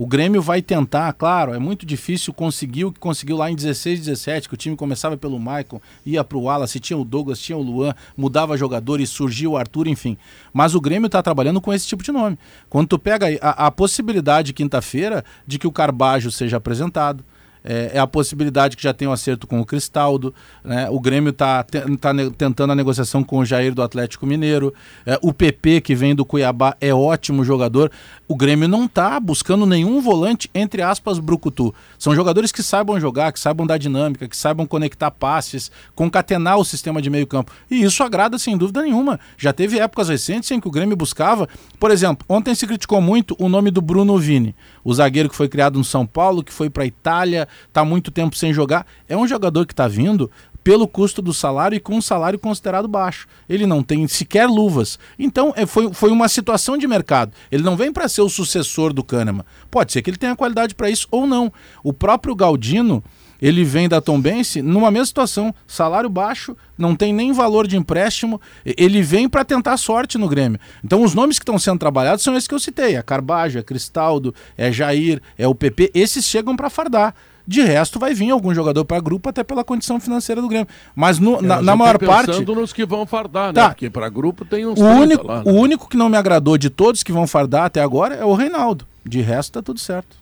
O 0.00 0.06
Grêmio 0.06 0.40
vai 0.40 0.62
tentar, 0.62 1.12
claro, 1.12 1.52
é 1.52 1.58
muito 1.58 1.84
difícil 1.84 2.32
conseguir 2.32 2.84
o 2.84 2.92
que 2.92 3.00
conseguiu 3.00 3.36
lá 3.36 3.50
em 3.50 3.56
16, 3.56 3.98
17, 3.98 4.48
que 4.48 4.54
o 4.54 4.56
time 4.56 4.76
começava 4.76 5.16
pelo 5.16 5.40
Maicon, 5.40 5.80
ia 6.06 6.22
para 6.22 6.38
o 6.38 6.42
Wallace, 6.42 6.78
tinha 6.78 6.96
o 6.96 7.04
Douglas, 7.04 7.40
tinha 7.40 7.58
o 7.58 7.62
Luan, 7.62 7.92
mudava 8.16 8.56
jogadores, 8.56 9.10
surgiu 9.10 9.50
o 9.50 9.56
Arthur, 9.56 9.88
enfim. 9.88 10.16
Mas 10.52 10.76
o 10.76 10.80
Grêmio 10.80 11.06
está 11.06 11.20
trabalhando 11.20 11.60
com 11.60 11.74
esse 11.74 11.84
tipo 11.84 12.04
de 12.04 12.12
nome. 12.12 12.38
Quando 12.70 12.86
tu 12.86 12.96
pega 12.96 13.26
a, 13.42 13.66
a 13.66 13.70
possibilidade 13.72 14.52
quinta-feira 14.52 15.24
de 15.44 15.58
que 15.58 15.66
o 15.66 15.72
Carbajo 15.72 16.30
seja 16.30 16.58
apresentado, 16.58 17.24
é, 17.68 17.90
é 17.94 17.98
a 17.98 18.06
possibilidade 18.06 18.76
que 18.78 18.82
já 18.82 18.94
tem 18.94 19.06
um 19.06 19.12
acerto 19.12 19.46
com 19.46 19.60
o 19.60 19.66
Cristaldo, 19.66 20.34
né? 20.64 20.88
o 20.90 20.98
Grêmio 20.98 21.30
está 21.30 21.62
tá 22.00 22.14
ne- 22.14 22.30
tentando 22.30 22.72
a 22.72 22.74
negociação 22.74 23.22
com 23.22 23.38
o 23.38 23.44
Jair 23.44 23.74
do 23.74 23.82
Atlético 23.82 24.26
Mineiro, 24.26 24.72
é, 25.04 25.18
o 25.22 25.34
PP 25.34 25.82
que 25.82 25.94
vem 25.94 26.14
do 26.14 26.24
Cuiabá 26.24 26.74
é 26.80 26.94
ótimo 26.94 27.44
jogador. 27.44 27.92
O 28.26 28.34
Grêmio 28.34 28.66
não 28.68 28.86
está 28.86 29.20
buscando 29.20 29.66
nenhum 29.66 30.00
volante, 30.00 30.50
entre 30.54 30.80
aspas, 30.80 31.18
brucutu. 31.18 31.74
São 31.98 32.14
jogadores 32.14 32.50
que 32.50 32.62
saibam 32.62 32.98
jogar, 32.98 33.32
que 33.32 33.40
saibam 33.40 33.66
dar 33.66 33.78
dinâmica, 33.78 34.26
que 34.26 34.36
saibam 34.36 34.66
conectar 34.66 35.10
passes, 35.10 35.70
concatenar 35.94 36.58
o 36.58 36.64
sistema 36.64 37.02
de 37.02 37.10
meio 37.10 37.26
campo. 37.26 37.52
E 37.70 37.82
isso 37.82 38.02
agrada 38.02 38.38
sem 38.38 38.56
dúvida 38.56 38.82
nenhuma. 38.82 39.20
Já 39.36 39.52
teve 39.52 39.78
épocas 39.78 40.08
recentes 40.08 40.50
em 40.50 40.60
que 40.60 40.68
o 40.68 40.70
Grêmio 40.70 40.96
buscava, 40.96 41.48
por 41.78 41.90
exemplo, 41.90 42.24
ontem 42.28 42.54
se 42.54 42.66
criticou 42.66 43.00
muito 43.00 43.36
o 43.38 43.48
nome 43.48 43.70
do 43.70 43.82
Bruno 43.82 44.18
Vini, 44.18 44.54
o 44.88 44.94
zagueiro 44.94 45.28
que 45.28 45.36
foi 45.36 45.50
criado 45.50 45.76
no 45.76 45.84
São 45.84 46.06
Paulo, 46.06 46.42
que 46.42 46.50
foi 46.50 46.70
para 46.70 46.82
a 46.82 46.86
Itália, 46.86 47.46
está 47.66 47.84
muito 47.84 48.10
tempo 48.10 48.34
sem 48.34 48.54
jogar. 48.54 48.86
É 49.06 49.14
um 49.14 49.28
jogador 49.28 49.66
que 49.66 49.74
está 49.74 49.86
vindo 49.86 50.30
pelo 50.64 50.88
custo 50.88 51.20
do 51.20 51.34
salário 51.34 51.76
e 51.76 51.80
com 51.80 51.94
um 51.94 52.00
salário 52.00 52.38
considerado 52.38 52.88
baixo. 52.88 53.28
Ele 53.46 53.66
não 53.66 53.82
tem 53.82 54.08
sequer 54.08 54.48
luvas. 54.48 54.98
Então, 55.18 55.52
é, 55.54 55.66
foi, 55.66 55.92
foi 55.92 56.10
uma 56.10 56.26
situação 56.26 56.78
de 56.78 56.86
mercado. 56.86 57.32
Ele 57.52 57.62
não 57.62 57.76
vem 57.76 57.92
para 57.92 58.08
ser 58.08 58.22
o 58.22 58.30
sucessor 58.30 58.94
do 58.94 59.04
Kahneman. 59.04 59.44
Pode 59.70 59.92
ser 59.92 60.00
que 60.00 60.08
ele 60.08 60.16
tenha 60.16 60.34
qualidade 60.34 60.74
para 60.74 60.88
isso 60.88 61.06
ou 61.10 61.26
não. 61.26 61.52
O 61.84 61.92
próprio 61.92 62.34
Galdino, 62.34 63.04
ele 63.40 63.64
vem 63.64 63.88
da 63.88 64.00
Tombense 64.00 64.60
numa 64.62 64.90
mesma 64.90 65.06
situação, 65.06 65.54
salário 65.66 66.08
baixo, 66.10 66.56
não 66.76 66.94
tem 66.96 67.12
nem 67.12 67.32
valor 67.32 67.66
de 67.66 67.76
empréstimo, 67.76 68.40
ele 68.64 69.02
vem 69.02 69.28
para 69.28 69.44
tentar 69.44 69.76
sorte 69.76 70.18
no 70.18 70.28
Grêmio. 70.28 70.58
Então 70.84 71.02
os 71.02 71.14
nomes 71.14 71.38
que 71.38 71.42
estão 71.42 71.58
sendo 71.58 71.78
trabalhados 71.78 72.22
são 72.24 72.36
esses 72.36 72.48
que 72.48 72.54
eu 72.54 72.58
citei, 72.60 72.96
é 72.96 73.02
Carbajo, 73.02 73.58
é 73.58 73.62
Cristaldo, 73.62 74.34
é 74.56 74.72
Jair, 74.72 75.20
é 75.36 75.46
o 75.46 75.54
PP, 75.54 75.90
esses 75.94 76.24
chegam 76.24 76.56
para 76.56 76.68
fardar. 76.70 77.14
De 77.46 77.62
resto, 77.62 77.98
vai 77.98 78.12
vir 78.12 78.30
algum 78.30 78.52
jogador 78.54 78.84
para 78.84 79.00
grupo, 79.00 79.30
até 79.30 79.42
pela 79.42 79.64
condição 79.64 79.98
financeira 79.98 80.42
do 80.42 80.48
Grêmio. 80.48 80.68
Mas 80.94 81.18
no- 81.18 81.40
na, 81.40 81.56
Mas 81.56 81.64
na 81.64 81.72
tô 81.72 81.78
maior 81.78 81.98
parte. 81.98 82.26
pensando 82.26 82.54
nos 82.54 82.74
que 82.74 82.84
vão 82.84 83.06
fardar, 83.06 83.54
Tá. 83.54 83.62
né? 83.62 83.68
Porque 83.70 83.88
para 83.88 84.06
grupo 84.10 84.44
tem 84.44 84.66
uns 84.66 84.72
O 84.78 84.82
30 84.84 85.00
único, 85.00 85.26
lá, 85.26 85.40
o 85.40 85.52
né? 85.52 85.58
único 85.58 85.88
que 85.88 85.96
não 85.96 86.10
me 86.10 86.18
agradou 86.18 86.58
de 86.58 86.68
todos 86.68 87.02
que 87.02 87.10
vão 87.10 87.26
fardar 87.26 87.64
até 87.64 87.80
agora 87.80 88.14
é 88.16 88.22
o 88.24 88.34
Reinaldo. 88.34 88.86
De 89.02 89.22
resto, 89.22 89.52
tá 89.52 89.62
tudo 89.62 89.80
certo. 89.80 90.14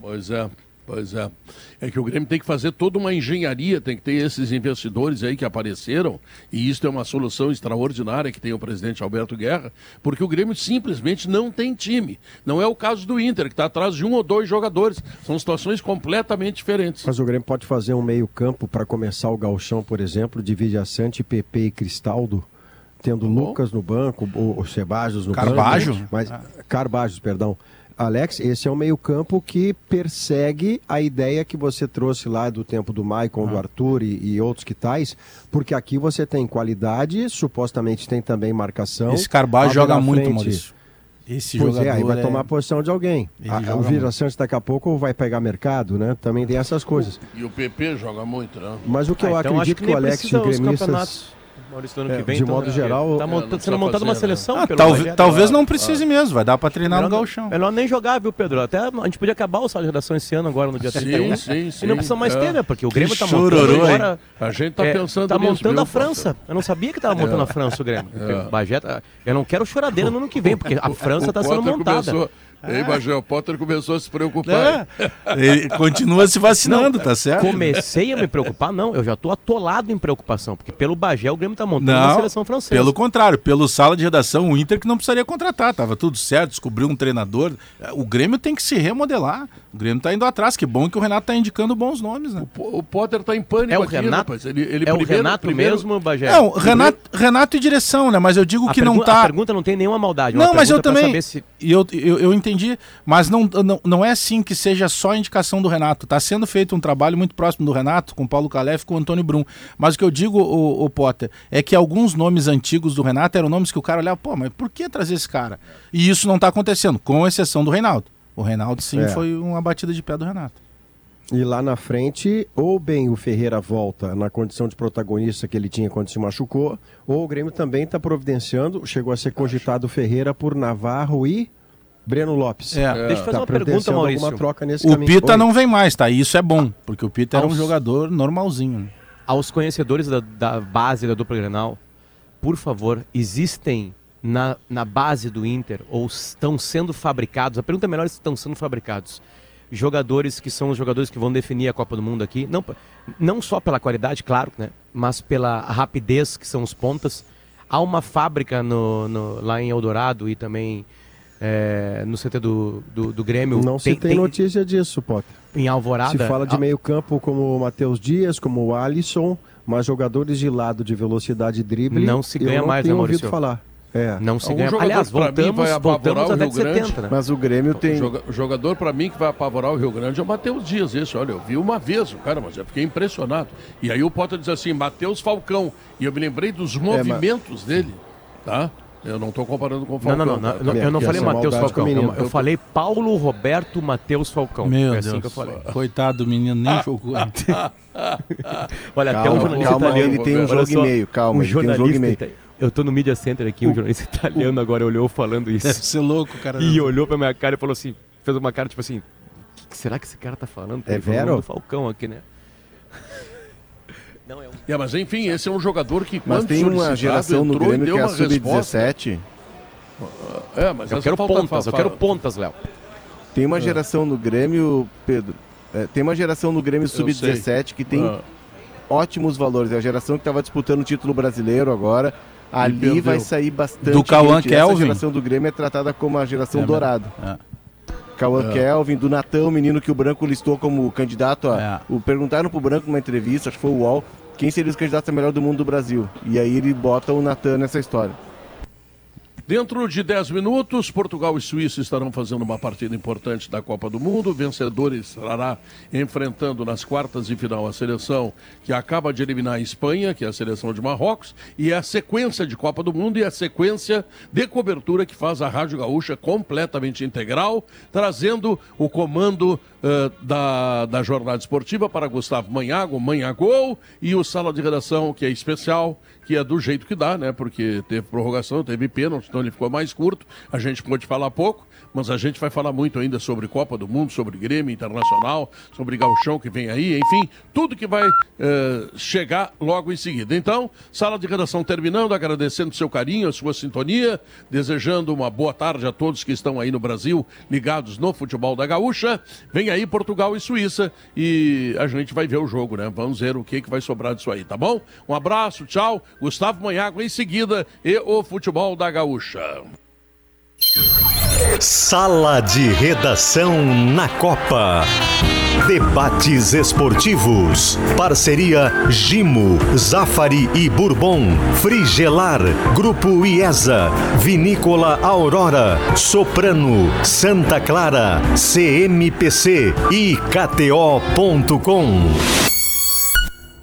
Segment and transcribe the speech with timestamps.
[0.00, 0.48] Pois é,
[0.88, 1.30] pois é.
[1.82, 5.22] É que o Grêmio tem que fazer toda uma engenharia, tem que ter esses investidores
[5.22, 6.18] aí que apareceram,
[6.50, 9.70] e isso é uma solução extraordinária que tem o presidente Alberto Guerra,
[10.02, 12.18] porque o Grêmio simplesmente não tem time.
[12.44, 15.02] Não é o caso do Inter, que está atrás de um ou dois jogadores.
[15.24, 17.04] São situações completamente diferentes.
[17.06, 20.86] Mas o Grêmio pode fazer um meio-campo para começar o Galchão, por exemplo, divide a
[20.86, 22.42] Sante, PP e Cristaldo,
[23.02, 25.92] tendo Lucas no banco, o, o Sebajos no Carbajo?
[25.92, 26.08] banco.
[26.10, 26.32] Mas,
[26.66, 27.58] Carbajos, perdão.
[27.98, 32.92] Alex, esse é um meio-campo que persegue a ideia que você trouxe lá do tempo
[32.92, 35.16] do Maicon, do Arthur e, e outros que tais,
[35.50, 39.12] porque aqui você tem qualidade, supostamente tem também marcação.
[39.12, 40.34] Esse Abre joga muito, frente.
[40.34, 40.74] Maurício.
[41.28, 43.28] Esse Pois jogador é, aí vai é- tomar a posição de alguém.
[43.38, 44.12] Ele A- o Vira muito.
[44.12, 46.16] Santos daqui a pouco vai pegar mercado, né?
[46.22, 47.20] Também tem essas coisas.
[47.34, 48.78] E o PP joga muito, né?
[48.86, 51.37] Mas o que eu Ah, então acho acredito que que, o Alex e o gremistas...
[51.70, 52.72] Maurício, do ano É, que vem, de então, modo né?
[52.72, 54.18] geral- Tá, É, mon- não tá precisa sendo montada uma né?
[54.18, 57.48] seleção Ah, pelo talvez, talvez não precise mesmo, vai dar pra treinar no Melhor, galchão.
[57.50, 58.60] melhor nem jogar, viu, Pedro?
[58.60, 61.00] Até a gente podia acabar o sala de redação esse ano agora no dia Sim,
[61.00, 61.36] 31.
[61.36, 61.84] sim, sim.
[61.84, 62.40] E não precisa mais É.
[62.40, 62.62] ter, né?
[62.62, 64.18] Porque o Grêmio tá chororô, montando agora...
[64.40, 66.36] A gente tá é, pensando Tá montando viu, a França.
[66.48, 68.10] Eu não sabia que tava montando a França o Grêmio.
[68.18, 68.48] É.
[68.50, 71.42] Bagé tá- Eu não quero choradeira no ano que vem, porque a França O tá
[71.42, 72.28] sendo montada.
[72.66, 74.86] Ei, Bagé, o Potter começou a se preocupar.
[74.98, 75.10] É,
[75.46, 77.42] ele continua se vacinando, tá certo?
[77.46, 78.94] Comecei a me preocupar, não.
[78.94, 82.16] Eu já tô atolado em preocupação, porque pelo Bagé o Grêmio tá montando uma Não,
[82.16, 82.74] seleção francesa.
[82.74, 86.50] pelo contrário, pelo sala de redação, o Inter que não precisaria contratar, tava tudo certo,
[86.50, 87.52] descobriu um treinador.
[87.92, 89.48] O Grêmio tem que se remodelar.
[89.72, 92.42] O Grêmio tá indo atrás, que bom que o Renato tá indicando bons nomes, né?
[92.56, 94.32] O Potter tá em pânico É o aqui, Renato?
[94.32, 94.44] rapaz.
[94.46, 95.74] Ele, ele é o primeiro, Renato primeiro...
[95.76, 96.32] mesmo, Bagé?
[96.32, 98.18] Não, Renato, Renato e direção, né?
[98.18, 99.20] Mas eu digo a que não tá.
[99.20, 100.36] A pergunta não tem nenhuma maldade.
[100.36, 101.04] uma Não, mas eu também.
[101.06, 104.88] saber se- E eu, eu, eu entendi, mas não, não, não é assim que seja
[104.88, 106.06] só indicação do Renato.
[106.06, 108.94] Está sendo feito um trabalho muito próximo do Renato, com o Paulo Calef e com
[108.94, 109.44] o Antônio Brum.
[109.76, 113.36] Mas o que eu digo, o, o Potter, é que alguns nomes antigos do Renato
[113.36, 115.60] eram nomes que o cara olhava, pô, mas por que trazer esse cara?
[115.92, 118.06] E isso não está acontecendo, com exceção do Reinaldo.
[118.34, 119.08] O Reinaldo, sim, É.
[119.08, 120.68] foi uma batida de pé do Renato.
[121.30, 125.68] E lá na frente, ou bem o Ferreira volta na condição de protagonista que ele
[125.68, 129.90] tinha quando se machucou, ou o Grêmio também está providenciando, chegou a ser cogitado o
[129.90, 131.50] Ferreira por Navarro e
[132.08, 132.74] Breno Lopes.
[132.76, 132.92] É.
[133.06, 134.36] Deixa eu fazer Tá uma pergunta, Maurício.
[134.36, 135.06] troca nesse O caminho.
[135.12, 135.36] Pita Oi.
[135.38, 136.08] não vem mais, tá?
[136.08, 138.90] E isso é bom, porque o Pita era um Aos- jogador normalzinho.
[139.26, 141.76] Aos conhecedores da, da base da dupla Grenal,
[142.40, 147.88] por favor, existem na, na base do Inter, ou estão sendo fabricados, a pergunta é
[147.88, 149.20] melhor se estão sendo fabricados,
[149.70, 152.64] jogadores que são os jogadores que vão definir a Copa do Mundo aqui, não,
[153.20, 157.22] não só pela qualidade, claro, né, mas pela rapidez que são os pontas.
[157.68, 160.86] Há uma fábrica no, no- lá em Eldorado e também
[161.40, 163.60] é, no CT do, do, do Grêmio.
[163.64, 165.34] Não se tem, notícia disso, Potter.
[165.54, 166.10] Em Alvorada.
[166.10, 170.38] Se fala de Ah, meio campo como o Matheus Dias, como o Alisson, mas jogadores
[170.38, 173.28] de lado de velocidade e drible, Não se eu ganha não mais, tenho né, ouvido
[173.28, 173.62] falar.
[173.94, 174.18] É.
[174.20, 174.68] Não se ganha.
[174.68, 176.88] jogador Aliás, pra mim voltamos, vai apavorar voltamos o à década Rio de Grande.
[176.88, 177.08] 70, né?
[177.10, 178.02] Mas o Grêmio tem.
[178.02, 180.94] o jogador, para mim, que vai apavorar o Rio Grande é o Matheus Dias.
[180.94, 183.48] Esse, olha, eu vi uma vez o cara, mas eu fiquei impressionado.
[183.82, 185.72] E aí o Potter diz assim, Matheus Falcão.
[185.98, 187.94] E eu me lembrei dos movimentos dele,
[188.44, 188.70] tá?
[189.04, 190.26] Eu não estou comparando com o Não, Falcão.
[190.26, 190.64] não, não, não, tá?
[190.64, 191.84] não, eu não falei ser Matheus Falcão.
[191.84, 192.14] o Eu, menino.
[192.18, 194.66] eu falei Paulo Roberto Matheus Falcão.
[194.66, 195.20] Meu é assim Deus.
[195.20, 195.54] que eu falei.
[195.72, 197.14] Coitado do menino, nem jogou.
[198.96, 200.14] Olha, até um Calma, jornalista calma, italiano.
[200.14, 202.00] ele tem um jogo só, e meio, calma, um ele tem um jogo e jornalista
[202.00, 202.12] meio.
[202.12, 202.28] ita-
[202.60, 205.66] Eu tô no Media Center aqui, um jornalista italiano agora olhou falando isso.
[205.66, 206.60] Deve ser louco, cara.
[206.60, 207.94] E olhou pra minha cara e falou assim,
[208.24, 209.00] fez uma cara tipo assim,
[209.56, 210.82] "Que que será que esse cara tá falando?
[210.86, 211.36] É Ele falou o nome Vero?
[211.36, 212.18] do Falcão aqui, né?
[214.28, 214.50] Não, é um...
[214.68, 217.86] É, mas enfim, esse é um jogador que Mas quando tem uma geração no Grêmio
[217.86, 218.78] que é a uma resposta.
[218.92, 219.18] sub-17.
[220.56, 222.52] É, mas Eu quero pontas, eu quero pontas, Léo.
[223.34, 225.34] Tem uma geração no Grêmio, Pedro,
[225.74, 228.20] É, tem uma geração no Grêmio Sub-17 que tem Ah.
[228.88, 229.70] ótimos valores.
[229.72, 232.14] É a geração que estava disputando o título brasileiro agora.
[232.50, 233.90] Ali vai sair bastante.
[233.90, 234.40] Do Cauã.
[234.40, 234.72] Kelvin.
[234.74, 237.12] Essa geração do Grêmio é tratada como a geração É, dourada.
[237.22, 237.36] É.
[238.18, 238.52] Cauã É.
[238.52, 241.60] Kelvin, do Natão, menino que o Branco listou como candidato a.
[241.88, 241.92] É.
[241.92, 244.04] O, perguntaram pro Branco numa entrevista, acho que foi o UOL,
[244.36, 246.08] quem seria os candidatos a melhor do mundo do Brasil.
[246.26, 248.12] E aí ele bota o Natan nessa história.
[249.48, 253.98] Dentro de 10 minutos, Portugal e Suíça estarão fazendo uma partida importante da Copa do
[253.98, 254.28] Mundo.
[254.28, 255.56] O vencedor estará
[255.90, 258.30] enfrentando nas quartas de final a seleção
[258.62, 261.82] que acaba de eliminar a Espanha, que é a seleção de Marrocos, e é a
[261.82, 266.14] sequência de Copa do Mundo e a sequência de cobertura que faz a Rádio Gaúcha
[266.14, 274.12] completamente integral, trazendo o comando eh, da, da jornada esportiva para Gustavo Manhago, Manhagol, e
[274.12, 277.30] o Sala de Redação, que é especial, que é do jeito que dá, né?
[277.30, 280.26] Porque teve prorrogação, teve pênalti, então ele ficou mais curto.
[280.50, 283.88] A gente pôde falar pouco, mas a gente vai falar muito ainda sobre Copa do
[283.88, 288.08] Mundo, sobre Grêmio Internacional, sobre Gauchão que vem aí, enfim, tudo que vai
[288.38, 290.34] eh, chegar logo em seguida.
[290.34, 294.20] Então, sala de redação terminando, agradecendo seu carinho, a sua sintonia,
[294.50, 298.66] desejando uma boa tarde a todos que estão aí no Brasil, ligados no futebol da
[298.66, 299.20] Gaúcha.
[299.52, 302.90] Vem aí Portugal e Suíça e a gente vai ver o jogo, né?
[302.94, 304.80] Vamos ver o que, que vai sobrar disso aí, tá bom?
[305.08, 306.02] Um abraço, tchau.
[306.20, 309.40] Gustavo Manhago em seguida e o futebol da Gaúcha.
[311.60, 314.84] Sala de Redação na Copa.
[315.66, 317.78] Debates esportivos.
[317.96, 321.36] Parceria Gimo, Zafari e Bourbon.
[321.60, 322.40] Frigelar.
[322.74, 323.90] Grupo IESA.
[324.20, 325.78] Vinícola Aurora.
[325.96, 326.90] Soprano.
[327.04, 328.20] Santa Clara.
[328.36, 331.68] CMPC e KTO.com.